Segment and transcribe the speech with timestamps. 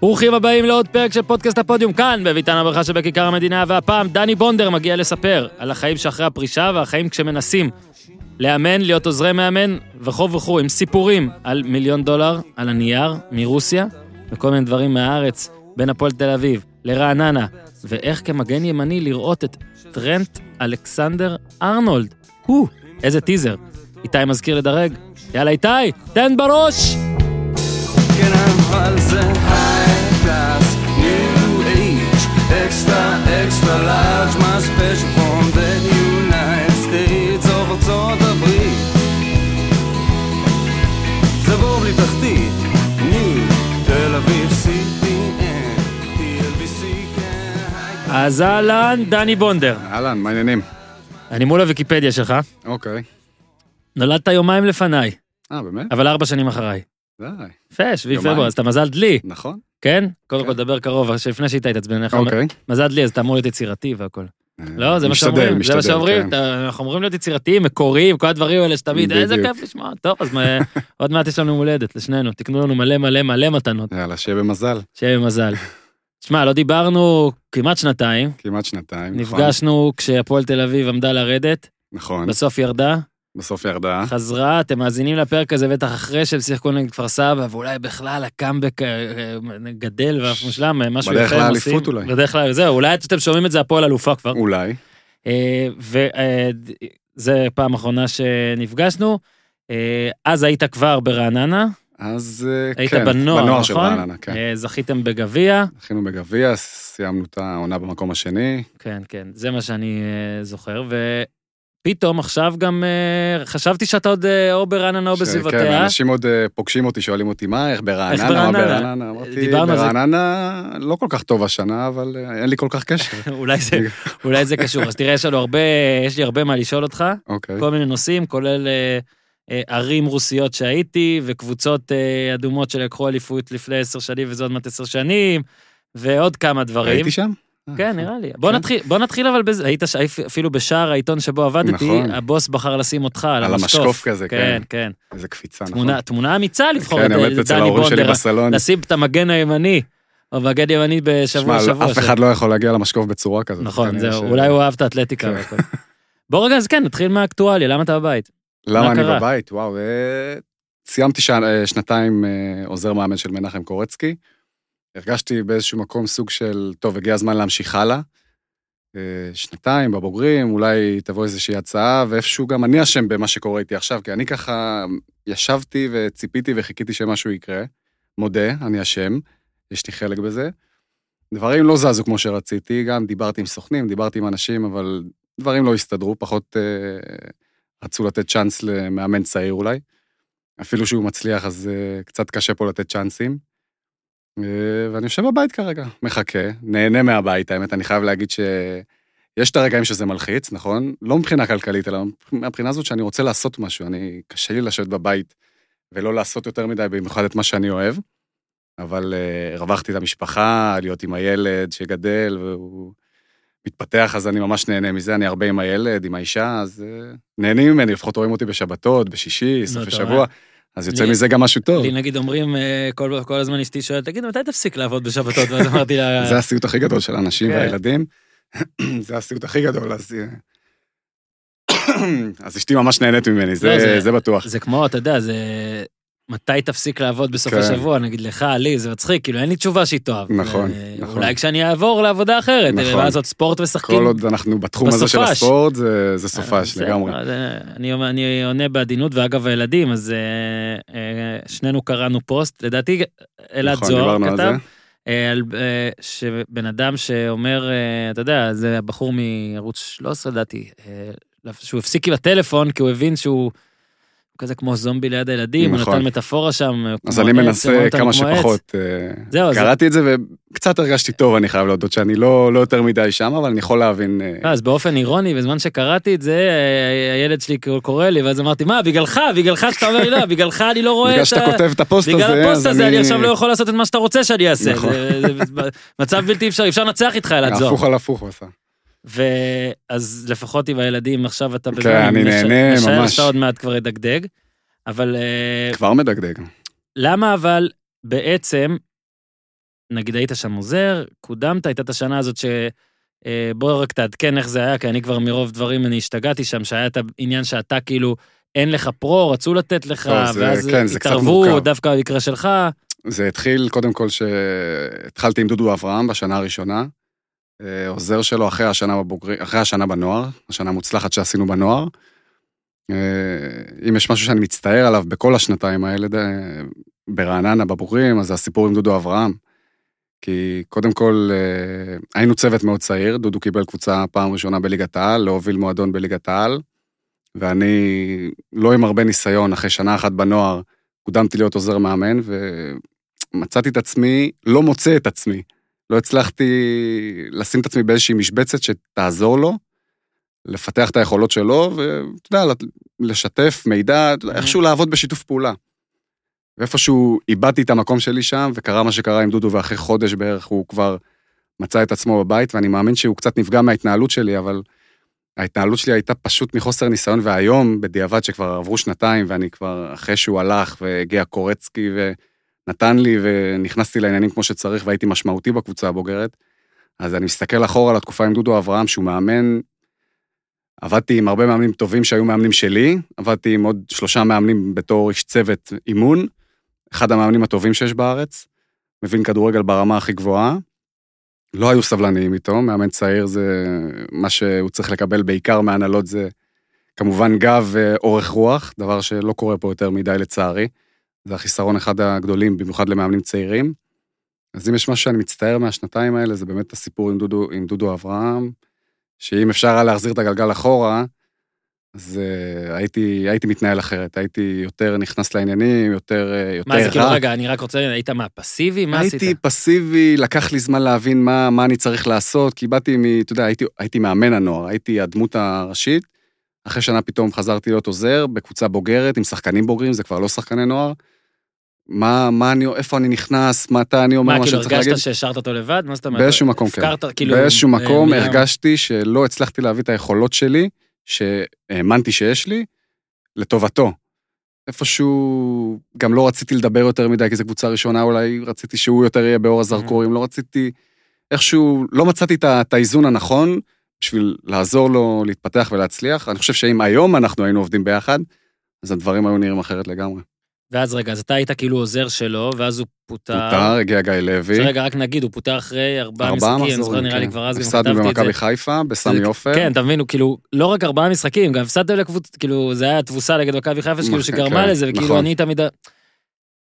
[0.00, 4.70] ברוכים הבאים לעוד פרק של פודקאסט הפודיום כאן, בביתן הברכה שבכיכר המדינה, והפעם דני בונדר
[4.70, 7.70] מגיע לספר על החיים שאחרי הפרישה והחיים כשמנסים
[8.38, 13.86] לאמן, להיות עוזרי מאמן וכו' וכו', עם סיפורים על מיליון דולר, על הנייר, מרוסיה,
[14.32, 17.46] וכל מיני דברים מהארץ, בין הפועל תל אביב לרעננה,
[17.84, 19.56] ואיך כמגן ימני לראות את
[19.92, 22.14] טרנט אלכסנדר ארנולד.
[22.46, 22.68] הו,
[23.02, 23.54] איזה טיזר.
[24.04, 24.92] איתי מזכיר לדרג.
[25.34, 26.96] יאללה איתי, תן בראש!
[28.16, 28.32] כן,
[28.96, 29.37] זה
[33.48, 35.70] extra, large, my special from the
[36.04, 38.78] United States of ארצות הברית.
[41.46, 42.52] זה בור בלי תחתית,
[43.10, 43.46] ניו,
[43.86, 45.80] תל אביב, CPN,
[46.18, 46.84] TLBC,
[47.16, 47.54] כן,
[48.10, 49.76] אז אהלן, דני בונדר.
[49.90, 50.60] אהלן, מה העניינים?
[51.30, 52.34] אני מול הוויקיפדיה שלך.
[52.66, 53.02] אוקיי.
[53.96, 55.10] נולדת יומיים לפניי,
[55.52, 55.86] אה, באמת?
[55.92, 56.82] אבל ארבע שנים אחריי.
[57.20, 57.26] די,
[57.72, 58.18] יפה, שביעי.
[58.18, 59.58] פברואר, אז אתה מזל דלי, נכון?
[59.80, 60.04] כן?
[60.26, 60.48] קודם כן.
[60.48, 62.24] כל, דבר קרוב, לפני שאיתה התעצבן, איך אומר?
[62.24, 62.46] אוקיי.
[62.68, 64.24] מזל דלי, אז אתה אמור להיות יצירתי והכל.
[64.60, 66.36] אה, לא, זה מה שאומרים, זה מה שאומרים, כן.
[66.36, 69.52] אנחנו אמורים להיות יצירתיים, מקוריים, כל הדברים האלה שתמיד, איזה בדיוק.
[69.54, 70.58] כיף לשמוע, טוב, אז מה-
[70.96, 74.38] עוד מעט יש לנו יום הולדת, לשנינו, תקנו לנו מלא מלא מלא מתנות, יאללה, שיהיה
[74.38, 74.78] במזל.
[74.94, 75.54] שיהיה במזל.
[76.20, 79.20] שמע, לא דיברנו כמעט שנתיים, כמעט שנתיים.
[79.20, 79.40] נכון?
[79.40, 82.96] נפגשנו כשהפועל תל אביב עמדה לרדת, נכון, בסוף ירדה,
[83.38, 84.04] בסוף ירדה.
[84.06, 88.82] חזרה, אתם מאזינים לפרק הזה בטח אחרי שהם שיחקו נגד כפר סבא, ואולי בכלל הקאמבק
[88.82, 91.96] אה, אה, גדל ואף מושלם, אה, משהו יפה בדרך הם לאליפות עושים.
[91.96, 92.14] אולי.
[92.14, 94.32] בדרך כלל, זהו, אולי אתם שומעים את זה הפועל אלופה כבר.
[94.32, 94.74] אולי.
[97.16, 99.18] וזה פעם אחרונה שנפגשנו.
[100.24, 101.66] אז היית כבר ברעננה,
[101.98, 103.86] אז היית כן, בנוער, בנוער של נכון?
[103.86, 104.54] רעננה, כן.
[104.54, 108.62] זכיתם בגביע, זכינו בגביע, סיימנו את העונה במקום השני.
[108.78, 110.02] כן, כן, זה מה שאני
[110.42, 110.82] זוכר,
[111.80, 115.82] ופתאום עכשיו גם אה, חשבתי שאתה עוד אה, או ברעננה או ש- כן, בסביבותיה.
[115.84, 118.22] אנשים עוד אה, פוגשים אותי, שואלים אותי, מה, איך ברעננה?
[118.24, 118.64] מה ברעננה?
[118.66, 119.10] ברעננה?
[119.10, 119.50] אמרתי, זה.
[119.50, 123.16] ברעננה לא כל כך טוב השנה, אבל אין לי כל כך קשר.
[123.38, 123.78] אולי זה,
[124.24, 124.82] אולי זה קשור.
[124.84, 125.58] אז תראה, יש לנו הרבה,
[126.06, 127.56] יש לי הרבה מה לשאול אותך, אוקיי.
[127.60, 128.68] כל מיני נושאים, כולל
[129.68, 131.92] ערים רוסיות שהייתי, וקבוצות
[132.34, 135.42] אדומות שלקחו אליפות לפני עשר שנים וזה עוד מעט עשר שנים,
[135.94, 136.94] ועוד כמה דברים.
[136.96, 137.30] הייתי שם?
[137.76, 138.30] כן, נראה לי.
[138.36, 138.56] בוא כן.
[138.56, 139.82] נתחיל, בוא נתחיל אבל בזה, היית
[140.26, 142.10] אפילו בשער העיתון שבו עבדתי, נכון.
[142.10, 143.74] הבוס בחר לשים אותך על על המשקוף.
[143.74, 144.62] המשקוף כזה, כן, כן.
[144.68, 144.90] כן.
[145.14, 146.00] איזה קפיצה, נכון.
[146.00, 148.12] תמונה, אמיצה לבחור כן, את עומד את דני בונדר.
[148.50, 149.82] לשים את המגן הימני,
[150.32, 151.90] או מגן ימני בשבוע שבוע.
[151.90, 153.64] אף אחד לא יכול להגיע למשקוף בצורה כזאת.
[153.64, 155.56] נכון, זהו, אולי הוא אהב את האתלטיקה כן.
[156.30, 158.30] בוא רגע, אז כן, נתחיל מהאקטואליה, למה אתה בבית?
[158.66, 159.02] למה מה אני?
[159.02, 159.52] בבית?
[159.52, 159.82] וואו, אה,
[160.86, 164.14] סיימתי אה, שנתיים אה, עוזר מאמן של מנחם קורצקי.
[164.98, 168.00] הרגשתי באיזשהו מקום סוג של, טוב, הגיע הזמן להמשיך הלאה.
[168.96, 174.00] אה, שנתיים בבוגרים, אולי תבוא איזושהי הצעה, ואיפשהו גם אני אשם במה שקורה איתי עכשיו,
[174.04, 174.84] כי אני ככה
[175.26, 177.64] ישבתי וציפיתי וחיכיתי שמשהו יקרה.
[178.18, 179.18] מודה, אני אשם,
[179.70, 180.50] יש לי חלק בזה.
[181.34, 185.04] דברים לא זזו כמו שרציתי, גם דיברתי עם סוכנים, דיברתי עם אנשים, אבל
[185.40, 187.28] דברים לא הסתדרו, פחות אה,
[187.84, 189.80] רצו לתת צ'אנס למאמן צעיר אולי.
[190.60, 193.47] אפילו שהוא מצליח, אז אה, קצת קשה פה לתת צ'אנסים.
[194.44, 199.84] אה, ואני יושב בבית כרגע, מחכה, נהנה מהבית, האמת, אני חייב להגיד שיש את הרגעים
[199.84, 200.94] שזה מלחיץ, נכון?
[201.02, 205.34] לא מבחינה כלכלית, אלא מהבחינה הזאת שאני רוצה לעשות משהו, אני, קשה לי לשבת בבית
[205.92, 207.96] ולא לעשות יותר מדי, במיוחד את מה שאני אוהב.
[208.78, 212.92] אבל אה, הרווחתי את המשפחה, להיות עם הילד שגדל, והוא
[213.66, 217.72] מתפתח, אז אני ממש נהנה מזה, אני הרבה עם הילד, עם האישה, אז אה, נהנים
[217.72, 220.26] ממני, לפחות רואים אותי בשבתות, בשישי, סופי שבוע, רואה?
[220.78, 221.84] אז יוצא לי- מזה גם משהו טוב.
[221.84, 225.48] לי נגיד אומרים, אה, כל כל הזמן אשתי שואלת, תגיד, מתי תפסיק לעבוד בשבתות?
[225.50, 227.56] ואז אמרתי לה, זה הסיוט הכי גדול של האנשים כן.
[227.56, 228.04] והילדים.
[229.06, 230.14] זה הסיוט הכי גדול, אז...
[230.14, 230.26] אה,
[232.46, 234.46] אז אשתי ממש נהנית ממני, לא, זה זה- זה בטוח.
[234.48, 235.34] זה כמו, אתה יודע, זה...
[236.30, 237.58] מתי תפסיק לעבוד בסוף כן.
[237.60, 237.98] השבוע?
[237.98, 240.32] נגיד לך, לי, זה מצחיק, כאילו אין לי תשובה שהיא תאהב.
[240.32, 241.16] נכון, אה, נכון.
[241.16, 242.94] אולי כשאני אעבור לעבודה אחרת, נכון.
[242.94, 243.98] מה לעשות ספורט ושחקים.
[243.98, 245.30] כל עוד אנחנו בתחום הזה של בסופש.
[245.30, 247.12] הספורט, זה- זה סופש בסדר, לגמרי.
[247.20, 250.16] אז, אה, אני, אני עונה בעדינות, ואגב הילדים, אז אה,
[250.94, 251.00] אה,
[251.46, 253.02] שנינו קראנו פוסט, לדעתי
[253.54, 254.50] אלעד נכון, זוהר כתב, זה.
[255.08, 257.74] אה, על, אה, שבן אדם שאומר, אה,
[258.10, 261.10] אתה יודע, זה הבחור מערוץ 13 לדעתי, אה,
[261.60, 263.50] שהוא הפסיק עם הטלפון כי הוא הבין שהוא
[264.38, 265.94] כזה כמו זומבי ליד הילדים, הוא נכון.
[265.96, 266.84] נתן מטאפורה שם.
[267.08, 268.12] אז אני עץ, מנסה כמה.
[268.12, 268.72] שפחות.
[268.74, 268.80] אה,
[269.30, 270.16] זהו, זה- קראתי את זה
[270.52, 273.78] וקצת הרגשתי טוב, אני חייב להודות שאני לא לא יותר מדי שם, אבל אני יכול
[273.78, 274.20] להבין.
[274.44, 278.64] אה, אז באופן אירוני, בזמן שקראתי את זה, אה, הילד שלי קורא לי, ואז אמרתי,
[278.64, 281.24] מה, בגללך, בגללך שאתה אומר לי, לא, בגללך אני לא רואה את בגלל ה...
[281.24, 283.86] שאתה כותב את הפוסט הזה, בגלל הפוסט הזה אני עכשיו לא יכול לעשות את מה
[283.86, 284.72] שאתה רוצה שאני אעשה.
[284.72, 284.92] נכון.
[284.92, 285.62] זה- זה- זה
[286.00, 287.66] מצב בלתי אפשרי, אפשר לנצח איתך אלעד זוהר.
[287.72, 288.46] הפוך על הפוך הוא עשה.
[289.08, 293.10] ואז לפחות עם הילדים עכשיו אתה כן, אני נהנה משער ממש.
[293.10, 294.20] שאתה עוד מעט כבר ידגדג.
[294.86, 296.34] אבל אה, כבר מדגדג.
[296.96, 297.68] למה אבל
[298.04, 298.76] בעצם
[299.92, 302.44] נגיד היית שם עוזר, קודמת, הייתה את השנה הזאת ש...
[303.26, 306.64] אה, בוא רק תעדכן איך זה היה, כי אני כבר מרוב דברים, אני השתגעתי שם,
[306.64, 308.16] שהיה את העניין שאתה כאילו,
[308.54, 311.60] אין לך פרו, רצו לתת לך, לא, זה- ואז כן, התערבו.
[311.60, 312.48] דווקא במקרה שלך.
[313.06, 316.84] זה התחיל קודם כל שהתחלתי עם דודו אברהם בשנה הראשונה.
[317.62, 321.86] אה, עוזר שלו אחרי השנה בבוגרים, אחרי השנה בנוער, השנה המוצלחת שעשינו בנוער.
[322.90, 322.96] אה,
[323.88, 326.06] אם יש משהו שאני מצטער עליו בכל השנתיים האלה
[327.08, 329.32] ברעננה בבוגרים, אז זה הסיפור עם דודו אברהם.
[330.20, 335.20] כי קודם כל אה, היינו צוות מאוד צעיר, דודו קיבל קבוצה פעם ראשונה בליגת העל,
[335.22, 336.60] להוביל מועדון בליגת העל,
[337.34, 340.60] ואני לא עם הרבה ניסיון, אחרי שנה אחת בנוער,
[341.02, 342.20] קודמתי להיות עוזר מאמן,
[343.34, 345.42] ומצאתי את עצמי, לא מוצא את עצמי.
[345.90, 346.44] לא הצלחתי
[347.30, 349.58] לשים את עצמי באיזושהי משבצת שתעזור לו,
[350.44, 352.54] לפתח את היכולות שלו, ואתה יודע,
[353.00, 355.52] לשתף מידע, יודע, איכשהו לעבוד בשיתוף פעולה.
[356.58, 360.68] ואיפשהו איבדתי את המקום שלי שם, וקרה מה שקרה עם דודו, ואחרי חודש בערך הוא
[360.68, 360.96] כבר
[361.60, 364.62] מצא את עצמו בבית, ואני מאמין שהוא קצת נפגע מההתנהלות שלי, אבל
[365.36, 370.40] ההתנהלות שלי הייתה פשוט מחוסר ניסיון, והיום, בדיעבד שכבר עברו שנתיים, ואני כבר, אחרי שהוא
[370.40, 371.90] הלך, והגיע קורצקי,
[372.68, 376.36] ונתן לי, ונכנסתי לעניינים כמו שצריך, והייתי משמעותי בקבוצה הבוגרת,
[376.98, 379.60] אז אני מסתכל אחורה על התקופה עם דודו אברהם, שהוא מאמן,
[380.82, 385.24] עבדתי עם הרבה מאמנים טובים שהיו מאמנים שלי, עבדתי עם עוד שלושה מאמנים בתור איש
[385.24, 386.26] צוות אימון,
[386.92, 388.46] אחד המאמנים הטובים שיש בארץ,
[389.02, 390.56] מבין כדורגל ברמה הכי גבוהה.
[391.54, 393.66] לא היו סבלניים איתו, מאמן צעיר זה
[394.12, 396.28] מה שהוא צריך לקבל בעיקר מהנהלות זה
[396.96, 400.68] כמובן גב ואורך רוח, דבר שלא קורה פה יותר מדי לצערי.
[401.24, 403.72] זה החיסרון אחד הגדולים, במיוחד למאמנים צעירים.
[404.54, 407.94] אז אם יש משהו שאני מצטער מהשנתיים האלה, זה באמת הסיפור עם דודו, עם דודו
[407.94, 408.50] אברהם,
[409.18, 411.04] שאם אפשר היה להחזיר את הגלגל אחורה,
[411.94, 416.90] אז uh, הייתי, הייתי מתנהל אחרת, הייתי יותר נכנס לעניינים, יותר, uh, יותר מה זה
[416.90, 417.12] כאילו, רע.
[417.12, 418.86] רגע, אני רק רוצה, היית מה, פסיבי?
[418.86, 419.22] מה עשית?
[419.22, 423.04] הייתי פסיבי, לקח לי זמן להבין מה, מה אני צריך לעשות, כי באתי מ...
[423.20, 426.17] אתה יודע, הייתי, הייתי מאמן הנוער, הייתי הדמות הראשית.
[426.68, 430.66] אחרי שנה פתאום חזרתי להיות עוזר בקבוצה בוגרת עם שחקנים בוגרים, זה כבר לא שחקני
[430.66, 430.92] נוער.
[431.88, 434.88] מה, מה אני, איפה אני נכנס, מתי אני אומר מה, מה כאילו, שצריך להגיד.
[434.88, 435.82] הרגשת שהשארת אותו לבד?
[435.86, 436.22] מה זאת אומרת?
[436.22, 436.82] באיזשהו מקום, כן.
[437.16, 437.36] כאילו...
[437.36, 440.68] באיזשהו אה, מקום הרגשתי שלא הצלחתי להביא את היכולות שלי,
[441.04, 442.64] שהאמנתי שיש לי,
[443.36, 443.92] לטובתו.
[444.66, 449.20] איפשהו, גם לא רציתי לדבר יותר מדי, כי זו קבוצה ראשונה, אולי רציתי שהוא יותר
[449.20, 450.70] יהיה באור הזרקורים, לא רציתי,
[451.30, 453.60] איכשהו, לא מצאתי את האיזון הנכון
[454.00, 456.28] בשביל לעזור לו להתפתח ולהצליח.
[456.28, 458.18] אני חושב שאם היום אנחנו היינו עובדים ביחד,
[458.84, 460.22] אז הדברים היו נראים אחרת לגמרי.
[460.70, 463.32] ואז רגע, אז אתה היית כאילו עוזר שלו, ואז הוא פוטר.
[463.32, 464.56] פוטר, הגיע גיא לוי.
[464.56, 467.30] שרגע, רק נגיד, הוא פוטר אחרי ארבעה ארבעה משחקים, אני זוכר, נראה לי כן.
[467.30, 468.22] כבר אז גם הפסדנו כתבתי את זה.
[468.22, 469.54] במכבי חיפה, בסמי עופר.
[469.54, 473.56] כן, הוא כאילו, לא רק ארבעה משחקים, גם הפסדתם לקבוצה, כאילו, זה היה תבוסה נגד
[473.56, 475.18] מכבי חיפה, שכאילו שגרמה כן, לזה, וכאילו נכון.
[475.18, 475.60] אני תמיד...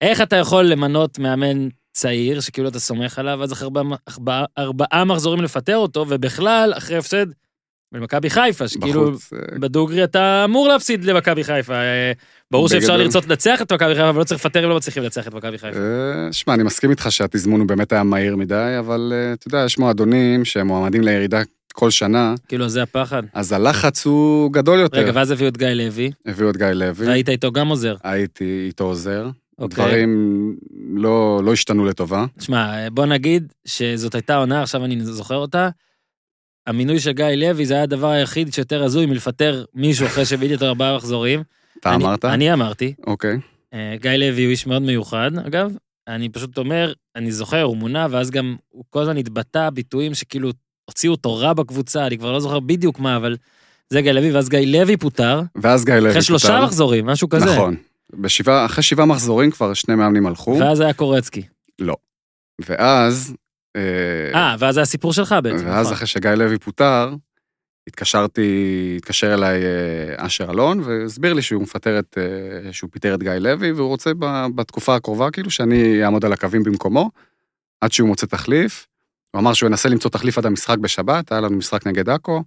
[0.00, 1.68] איך אתה יכול למנות מאמן
[2.00, 6.96] צעיר, שכאילו אתה סומך עליו, אז אחרי ארבעה- ארבעה- ארבעה מחזורים לפטר אותו, ובכלל, אחרי
[6.96, 7.26] הפסד
[7.92, 9.32] למכבי חיפה, שכאילו, בחוץ.
[9.32, 11.74] אה, בדוגרי אתה אמור להפסיד למכבי חיפה.
[11.74, 12.12] אה,
[12.50, 12.96] ברור שאפשר.
[12.96, 15.58] לרצות לנצח את מכבי חיפה, אבל לא צריך לפטר אם לא מצליחים לנצח את מכבי
[15.58, 15.78] חיפה.
[15.78, 19.78] אה, שמע, אני מסכים איתך שהתזמון הוא באמת היה מהיר מדי, אבל אתה יודע, יש
[19.78, 21.40] מועדונים שהם מועמדים לירידה
[21.72, 23.22] כל שנה, כאילו, זה הפחד.
[23.34, 24.98] אז הלחץ הוא גדול יותר.
[24.98, 27.94] רגע, ואז הביאו את גיא לוי, הביאו את גיא לוי, והיית איתו גם עוזר.
[28.02, 29.28] הייתי איתו עוזר.
[29.58, 29.84] אוקיי.
[29.84, 30.56] דברים
[30.94, 32.26] לא לא השתנו לטובה.
[32.38, 35.68] תשמע, בוא נגיד שזאת הייתה עונה, עכשיו אני זוכר אותה.
[36.66, 40.66] המינוי של גיא לוי זה היה הדבר היחיד שיותר הזוי מלפטר מישהו אחרי שבידי אותו
[40.66, 41.42] ארבעה מחזורים.
[41.80, 42.24] אתה אני- אמרת?
[42.24, 42.94] אני אמרתי.
[43.06, 43.38] אוקיי.
[43.74, 45.72] אה, גיא לוי הוא איש מאוד מיוחד, אגב.
[46.08, 50.50] אני פשוט אומר, אני זוכר, הוא מונה, ואז גם הוא כל הזמן התבטא ביטויים שכאילו
[50.84, 53.36] הוציאו אותו רע בקבוצה, אני כבר לא זוכר בדיוק מה, אבל
[53.90, 56.64] זה גיא לוי, ואז גיא לוי פוטר, ואז גיא לוי אחרי שלושה פוטר.
[56.64, 57.44] מחזורים, משהו כזה.
[57.54, 57.76] נכון.
[58.16, 61.42] בשבעה, אחרי שבעה מחזורים כבר שני מאמנים הלכו, ואז היה קורצקי.
[62.58, 63.34] ואז...
[63.76, 65.66] אה, אה, ואז היה סיפור שלך בעצם.
[65.66, 65.92] ואז נכון.
[65.92, 67.14] אחרי שגיא לוי פוטר,
[67.86, 73.22] התקשרתי, התקשר אליי אה, אשר אלון, והסביר לי שהוא מפטר את, אה, שהוא פיטר את
[73.22, 77.10] גיא לוי, והוא רוצה ב- בתקופה הקרובה, כאילו, שאני אעמוד על הקווים במקומו,
[77.80, 78.86] עד שהוא מוצא תחליף.
[79.32, 82.42] הוא אמר שהוא ינסה למצוא תחליף עד המשחק בשבת, היה לנו משחק נגד עכו.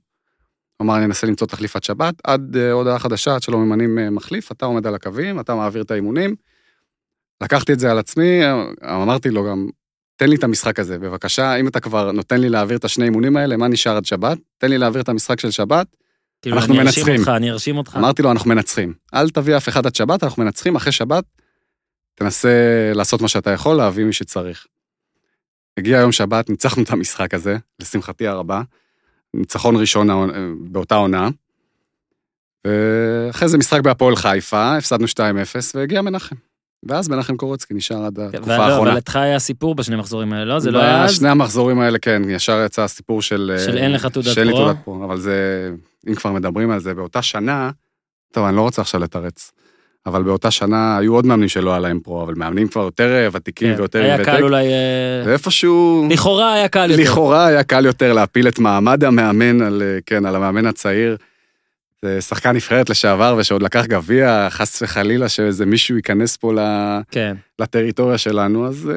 [0.81, 4.09] אמר, אני אנסה למצוא תחליף עד שבת, עד אה, הודעה חדשה, עד שלא ממנים אה,
[4.09, 6.35] מחליף, אתה עומד על הקווים, אתה מעביר את האימונים.
[7.43, 9.67] לקחתי את זה על עצמי, אה, אמרתי לו גם,
[10.15, 13.37] תן לי את המשחק הזה, בבקשה, אם אתה כבר נותן לי להעביר את השני אימונים
[13.37, 14.37] האלה, מה נשאר עד שבת?
[14.57, 15.87] תן לי להעביר את המשחק של שבת.
[16.41, 17.19] כאילו, אנחנו אני ארשים מנצחים.
[17.19, 17.95] אותך, אני ארשים אותך.
[17.97, 18.93] אמרתי לו, אנחנו מנצחים.
[19.13, 21.23] אל תביא אף אחד עד שבת, אנחנו מנצחים, אחרי שבת,
[22.15, 22.49] תנסה
[22.95, 24.65] לעשות מה שאתה יכול, להביא מי שצריך.
[25.77, 28.61] הגיע יום שבת, ניצחנו את המשחק הזה, לשמחתי הרבה.
[29.33, 30.07] ניצחון ראשון
[30.71, 31.29] באותה עונה.
[32.67, 35.19] ואחרי זה משחק בהפועל חיפה, הפסדנו 2-0,
[35.75, 36.35] והגיע מנחם.
[36.83, 38.89] ואז מנחם קורצקי נשאר עד התקופה ולא, האחרונה.
[38.89, 40.59] אבל איתך היה סיפור בשני מחזורים האלה, לא?
[40.59, 41.11] זה לא היה אז?
[41.11, 43.55] בשני המחזורים האלה, כן, ישר יצא הסיפור של...
[43.65, 44.63] של אה, אין לך תעודת שאין לי פרו.
[44.63, 45.71] תעודת פרו, אבל זה,
[46.09, 47.71] אם כבר מדברים על זה, באותה שנה,
[48.33, 49.51] טוב, אני לא רוצה עכשיו לתרץ,
[50.09, 53.27] אבל באותה שנה היו עוד מאמנים שלא היה להם פרו, אבל מאמנים כבר יותר אה,
[53.31, 54.65] ותיקים כן, ויותר עם היה ותק, קל אולי...
[54.67, 56.07] אה, ואיפשהו...
[56.11, 57.03] לכאורה היה קל יותר.
[57.03, 61.17] לכאורה היה קל יותר להפיל את מעמד המאמן על, אה, כן, על המאמן הצעיר.
[62.01, 67.35] זה שחקן נבחרת לשעבר ושעוד לקח גביע, חס וחלילה שאיזה מישהו ייכנס פה ל- כן.
[67.59, 68.91] לטריטוריה שלנו, אז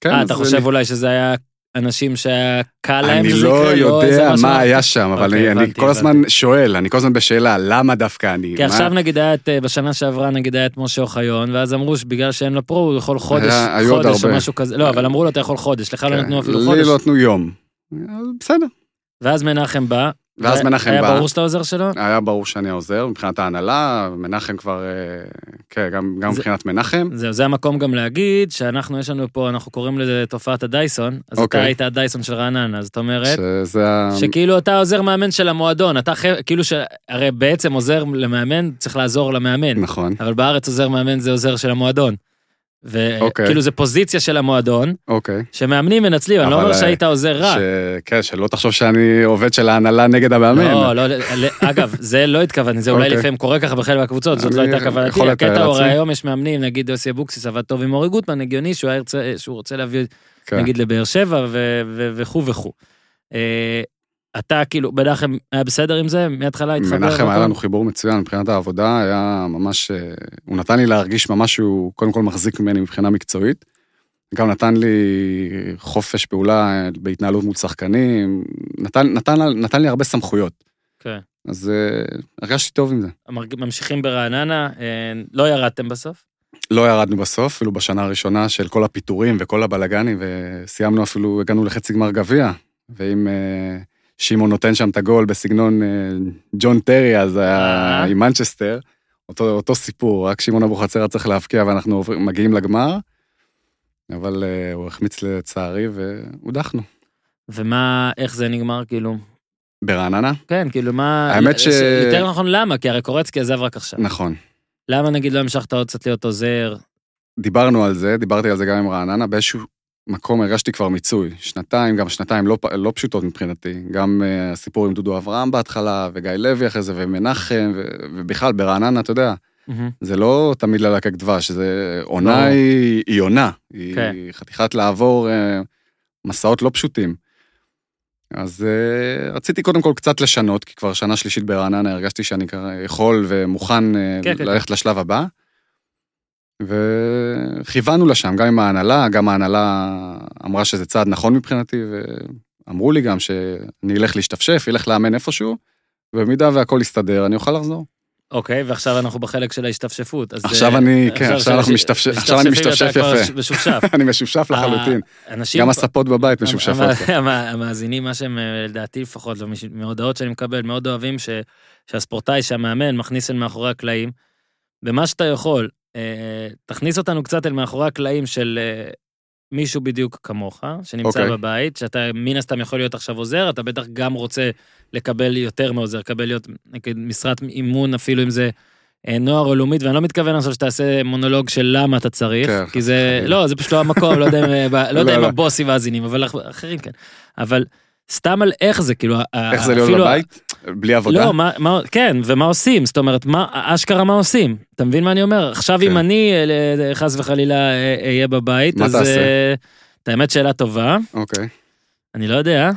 [0.00, 0.10] כן.
[0.10, 1.34] אה, אז אתה חושב אולי שזה היה
[1.76, 3.70] אנשים שהיה קל להם אני שזה לא יקרה?
[3.70, 3.80] איזה
[4.20, 6.30] יודע משהו- מה היה שם, אבל אוקיי, אני- אני הבנתי, כל הזמן הבנתי.
[6.30, 8.52] שואל, אני כל הזמן בשאלה, למה דווקא אני?
[8.56, 11.74] כי מה- עכשיו נגיד היה את, אה, בשנה שעברה נגיד היה את משה אוחיון, ואז
[11.74, 14.28] אמרו שבגלל שאין לו פרו הוא יכול חודש, היה- חודש או.
[14.30, 16.64] משהו כזה, לא, אבל אמרו לו אתה יכול חודש, לך לא כן, נתנו אפילו לי
[16.66, 16.86] חודש.
[16.86, 17.50] לא נתנו יום.
[17.92, 18.66] אז בסדר.
[19.22, 20.10] ואז מנחם בא.
[20.38, 21.14] ואז והיה- מנחם היה בא.
[21.14, 21.90] ברור שאתה עוזר שלו?
[21.96, 24.88] היה ברור שאני עוזר מבחינת ההנהלה, מנחם כבר, אה,
[25.70, 27.08] כן, גם גם זה- מבחינת מנחם.
[27.12, 31.20] זהו, זה המקום גם להגיד שאנחנו, יש לנו פה, אנחנו קוראים לזה תופעת הדייסון, אז
[31.32, 31.60] אתה אוקיי.
[31.60, 33.86] היית הדייסון של רעננה, זאת אומרת, שזה.
[34.20, 36.12] שכאילו אתה עוזר מאמן של המועדון, אתה
[36.46, 36.72] כאילו ש...
[37.08, 41.70] הרי בעצם עוזר למאמן, צריך לעזור למאמן, נכון, אבל בארץ עוזר מאמן זה עוזר של
[41.70, 42.14] המועדון.
[43.20, 43.44] אוקיי.
[43.44, 45.42] וכאילו זה פוזיציה של המועדון, אוקיי.
[45.52, 47.54] שמאמנים מנצלים, אני לא אומר אה, שהיית עוזר רע.
[47.54, 47.58] ש...
[48.04, 50.64] כן, שלא תחשוב שאני עובד של ההנהלה נגד המאמן.
[50.70, 53.18] לא, לא, ל- אגב, זה לא התכוונתי, זה אולי אוקיי.
[53.18, 55.76] לפעמים קורה ככה בחלק מהקבוצות, זאת לא הייתה כוונתי, הקטע הוא.
[55.78, 58.90] היום יש מאמנים, נגיד יוסי אבוקסיס עבד טוב עם אורי גוטמן, הגיוני שהוא
[59.36, 60.04] שהוא רוצה להביא
[60.46, 60.58] כן.
[60.58, 61.46] נגיד לבאר שבע
[62.14, 62.72] וכו' וכו'.
[64.38, 66.28] אתה כאילו, מנחם היה בסדר עם זה?
[66.28, 66.98] מההתחלה התחבר?
[66.98, 67.38] מנחם היה?
[67.38, 70.14] לנו חיבור מצוין מבחינת העבודה, היה ממש, אה,
[70.44, 73.64] הוא נתן לי להרגיש ממש שהוא קודם כל מחזיק ממני מבחינה מקצועית.
[74.34, 74.96] גם נתן לי
[75.78, 78.44] חופש פעולה אה, בהתנהלות מול שחקנים,
[78.78, 80.52] נתן, נתן, נתן לי הרבה סמכויות.
[80.98, 81.18] כן.
[81.48, 83.08] אז אה, הרגשתי טוב עם זה.
[83.58, 84.68] ממשיכים ברעננה,
[85.32, 86.26] לא ירדתם בסוף?
[86.70, 91.92] לא ירדנו בסוף, אפילו בשנה הראשונה של כל הפיטורים וכל הבלגנים, וסיימנו אפילו, הגענו לחצי
[91.92, 92.52] גמר גביע,
[92.88, 93.28] ואם
[94.18, 95.88] שמעון נותן שם את הגול בסגנון אה,
[96.56, 98.04] ג'ון טרי, אז היה.
[98.04, 98.78] עם מנצ'סטר,
[99.28, 102.96] אותו, אותו סיפור, רק שמעון אבוחצירא צריך להבקיע ואנחנו עוברים- מגיעים לגמר,
[104.12, 106.82] אבל אה, הוא החמיץ לצערי והודחנו.
[107.48, 109.16] ומה, איך זה נגמר כאילו?
[109.84, 110.32] ברעננה?
[110.48, 111.32] כן, כאילו מה...
[111.32, 111.66] האמת ש-
[112.04, 113.98] יותר נכון למה, כי הרי קורצקי עזב רק עכשיו.
[114.02, 114.34] נכון.
[114.88, 116.76] למה נגיד לא המשכת עוד קצת להיות עוזר?
[117.40, 119.60] דיברנו על זה, דיברתי על זה גם עם רעננה, באיזשהו
[120.06, 121.30] מקום הרגשתי כבר מיצוי.
[121.38, 123.82] שנתיים, גם שנתיים לא, לא פשוטות מבחינתי.
[123.90, 129.00] גם uh, הסיפור עם דודו אברהם בהתחלה, וגיא לוי אחרי זה, ומנחם, ו- ובכלל ברעננה,
[129.00, 129.34] אתה יודע,
[130.00, 132.46] זה לא תמיד ללקק דבש, זה עונה ברור.
[132.46, 133.50] היא, היא עונה.
[133.72, 134.16] היא כן.
[134.32, 135.64] חתיכת לעבור uh,
[136.24, 137.14] מסעות לא פשוטים.
[138.34, 142.46] אז uh, רציתי קודם כל קצת לשנות, כי כבר שנה שלישית ברעננה הרגשתי שאני
[142.84, 145.24] יכול ומוכן uh, כן, כן, ללכת לשלב הבא.
[147.60, 149.92] וכיוונו לשם, גם עם ההנהלה, גם ההנהלה
[150.46, 151.76] אמרה שזה צעד נכון מבחינתי,
[152.68, 155.56] ואמרו לי גם שאני אלך להשתפשף, אלך לאמן איפשהו,
[156.16, 157.86] ובמידה והכל יסתדר, אני אוכל לחזור.
[158.30, 160.34] אוקיי, ועכשיו אנחנו בחלק של ההשתפשפות.
[160.34, 163.32] אז, עכשיו אה, אני- כן, עכשיו אנחנו של- משתפשף- עכשיו אני משתפשפים, משתפשף יפה.
[163.38, 163.80] משופשף.
[163.94, 165.00] אני משופשף לחלוטין.
[165.30, 165.60] אנשים...
[165.60, 166.80] גם הספות בבית משופשפות.
[167.06, 171.28] המ- המ- המאזינים, מה שהם, אה, לדעתי לפחות, ומש- מהודעות שאני מקבל, מאוד אוהבים ש,
[171.90, 174.10] שהספורטאי, שהמאמן, מכניס אל מאחורי הקלעים.
[174.84, 175.68] במה שאתה יכול, אה,
[176.66, 178.90] תכניס אותנו קצת אל מאחורי הקלעים של אה,
[179.52, 181.30] מישהו בדיוק כמוך, שנמצא אוקיי.
[181.30, 184.50] בבית, שאתה מן הסתם יכול להיות עכשיו עוזר, אתה בטח גם רוצה
[184.92, 188.50] לקבל יותר מעוזר, לקבל להיות נגיד משרת אימון, אפילו אם זה...
[189.08, 192.66] אה, נוער או לאומית, ואני לא מתכוון עכשיו שתעשה מונולוג של למה אתה צריך, כן,
[192.66, 193.24] כי זה.
[193.26, 195.26] לא, זה פשוט לא המקום, לא יודע אם, אה, לא יודע לא, אם לא.
[195.28, 196.90] הבוסים מאזינים, אבל אח- אחרים כן.
[197.38, 197.64] אבל
[198.12, 199.16] סתם על איך זה, כאילו,
[199.52, 200.40] איך זה להיות אפילו- בבית?
[200.66, 201.24] בלי עבודה?
[201.24, 202.86] לא, מה, מה, כן, ומה עושים?
[202.86, 204.56] זאת אומרת, מה, אשכרה מה עושים?
[204.74, 205.50] אתה מבין מה אני אומר?
[205.50, 205.86] עכשיו כן.
[205.86, 208.92] אם אני, אה, חס וחלילה, אה, אהיה בבית, מה אז...
[208.92, 209.20] תעשה?
[209.20, 209.54] אה,
[210.02, 211.48] את האמת, שאלה טובה, אוקיי.
[212.14, 212.70] אני לא יודע.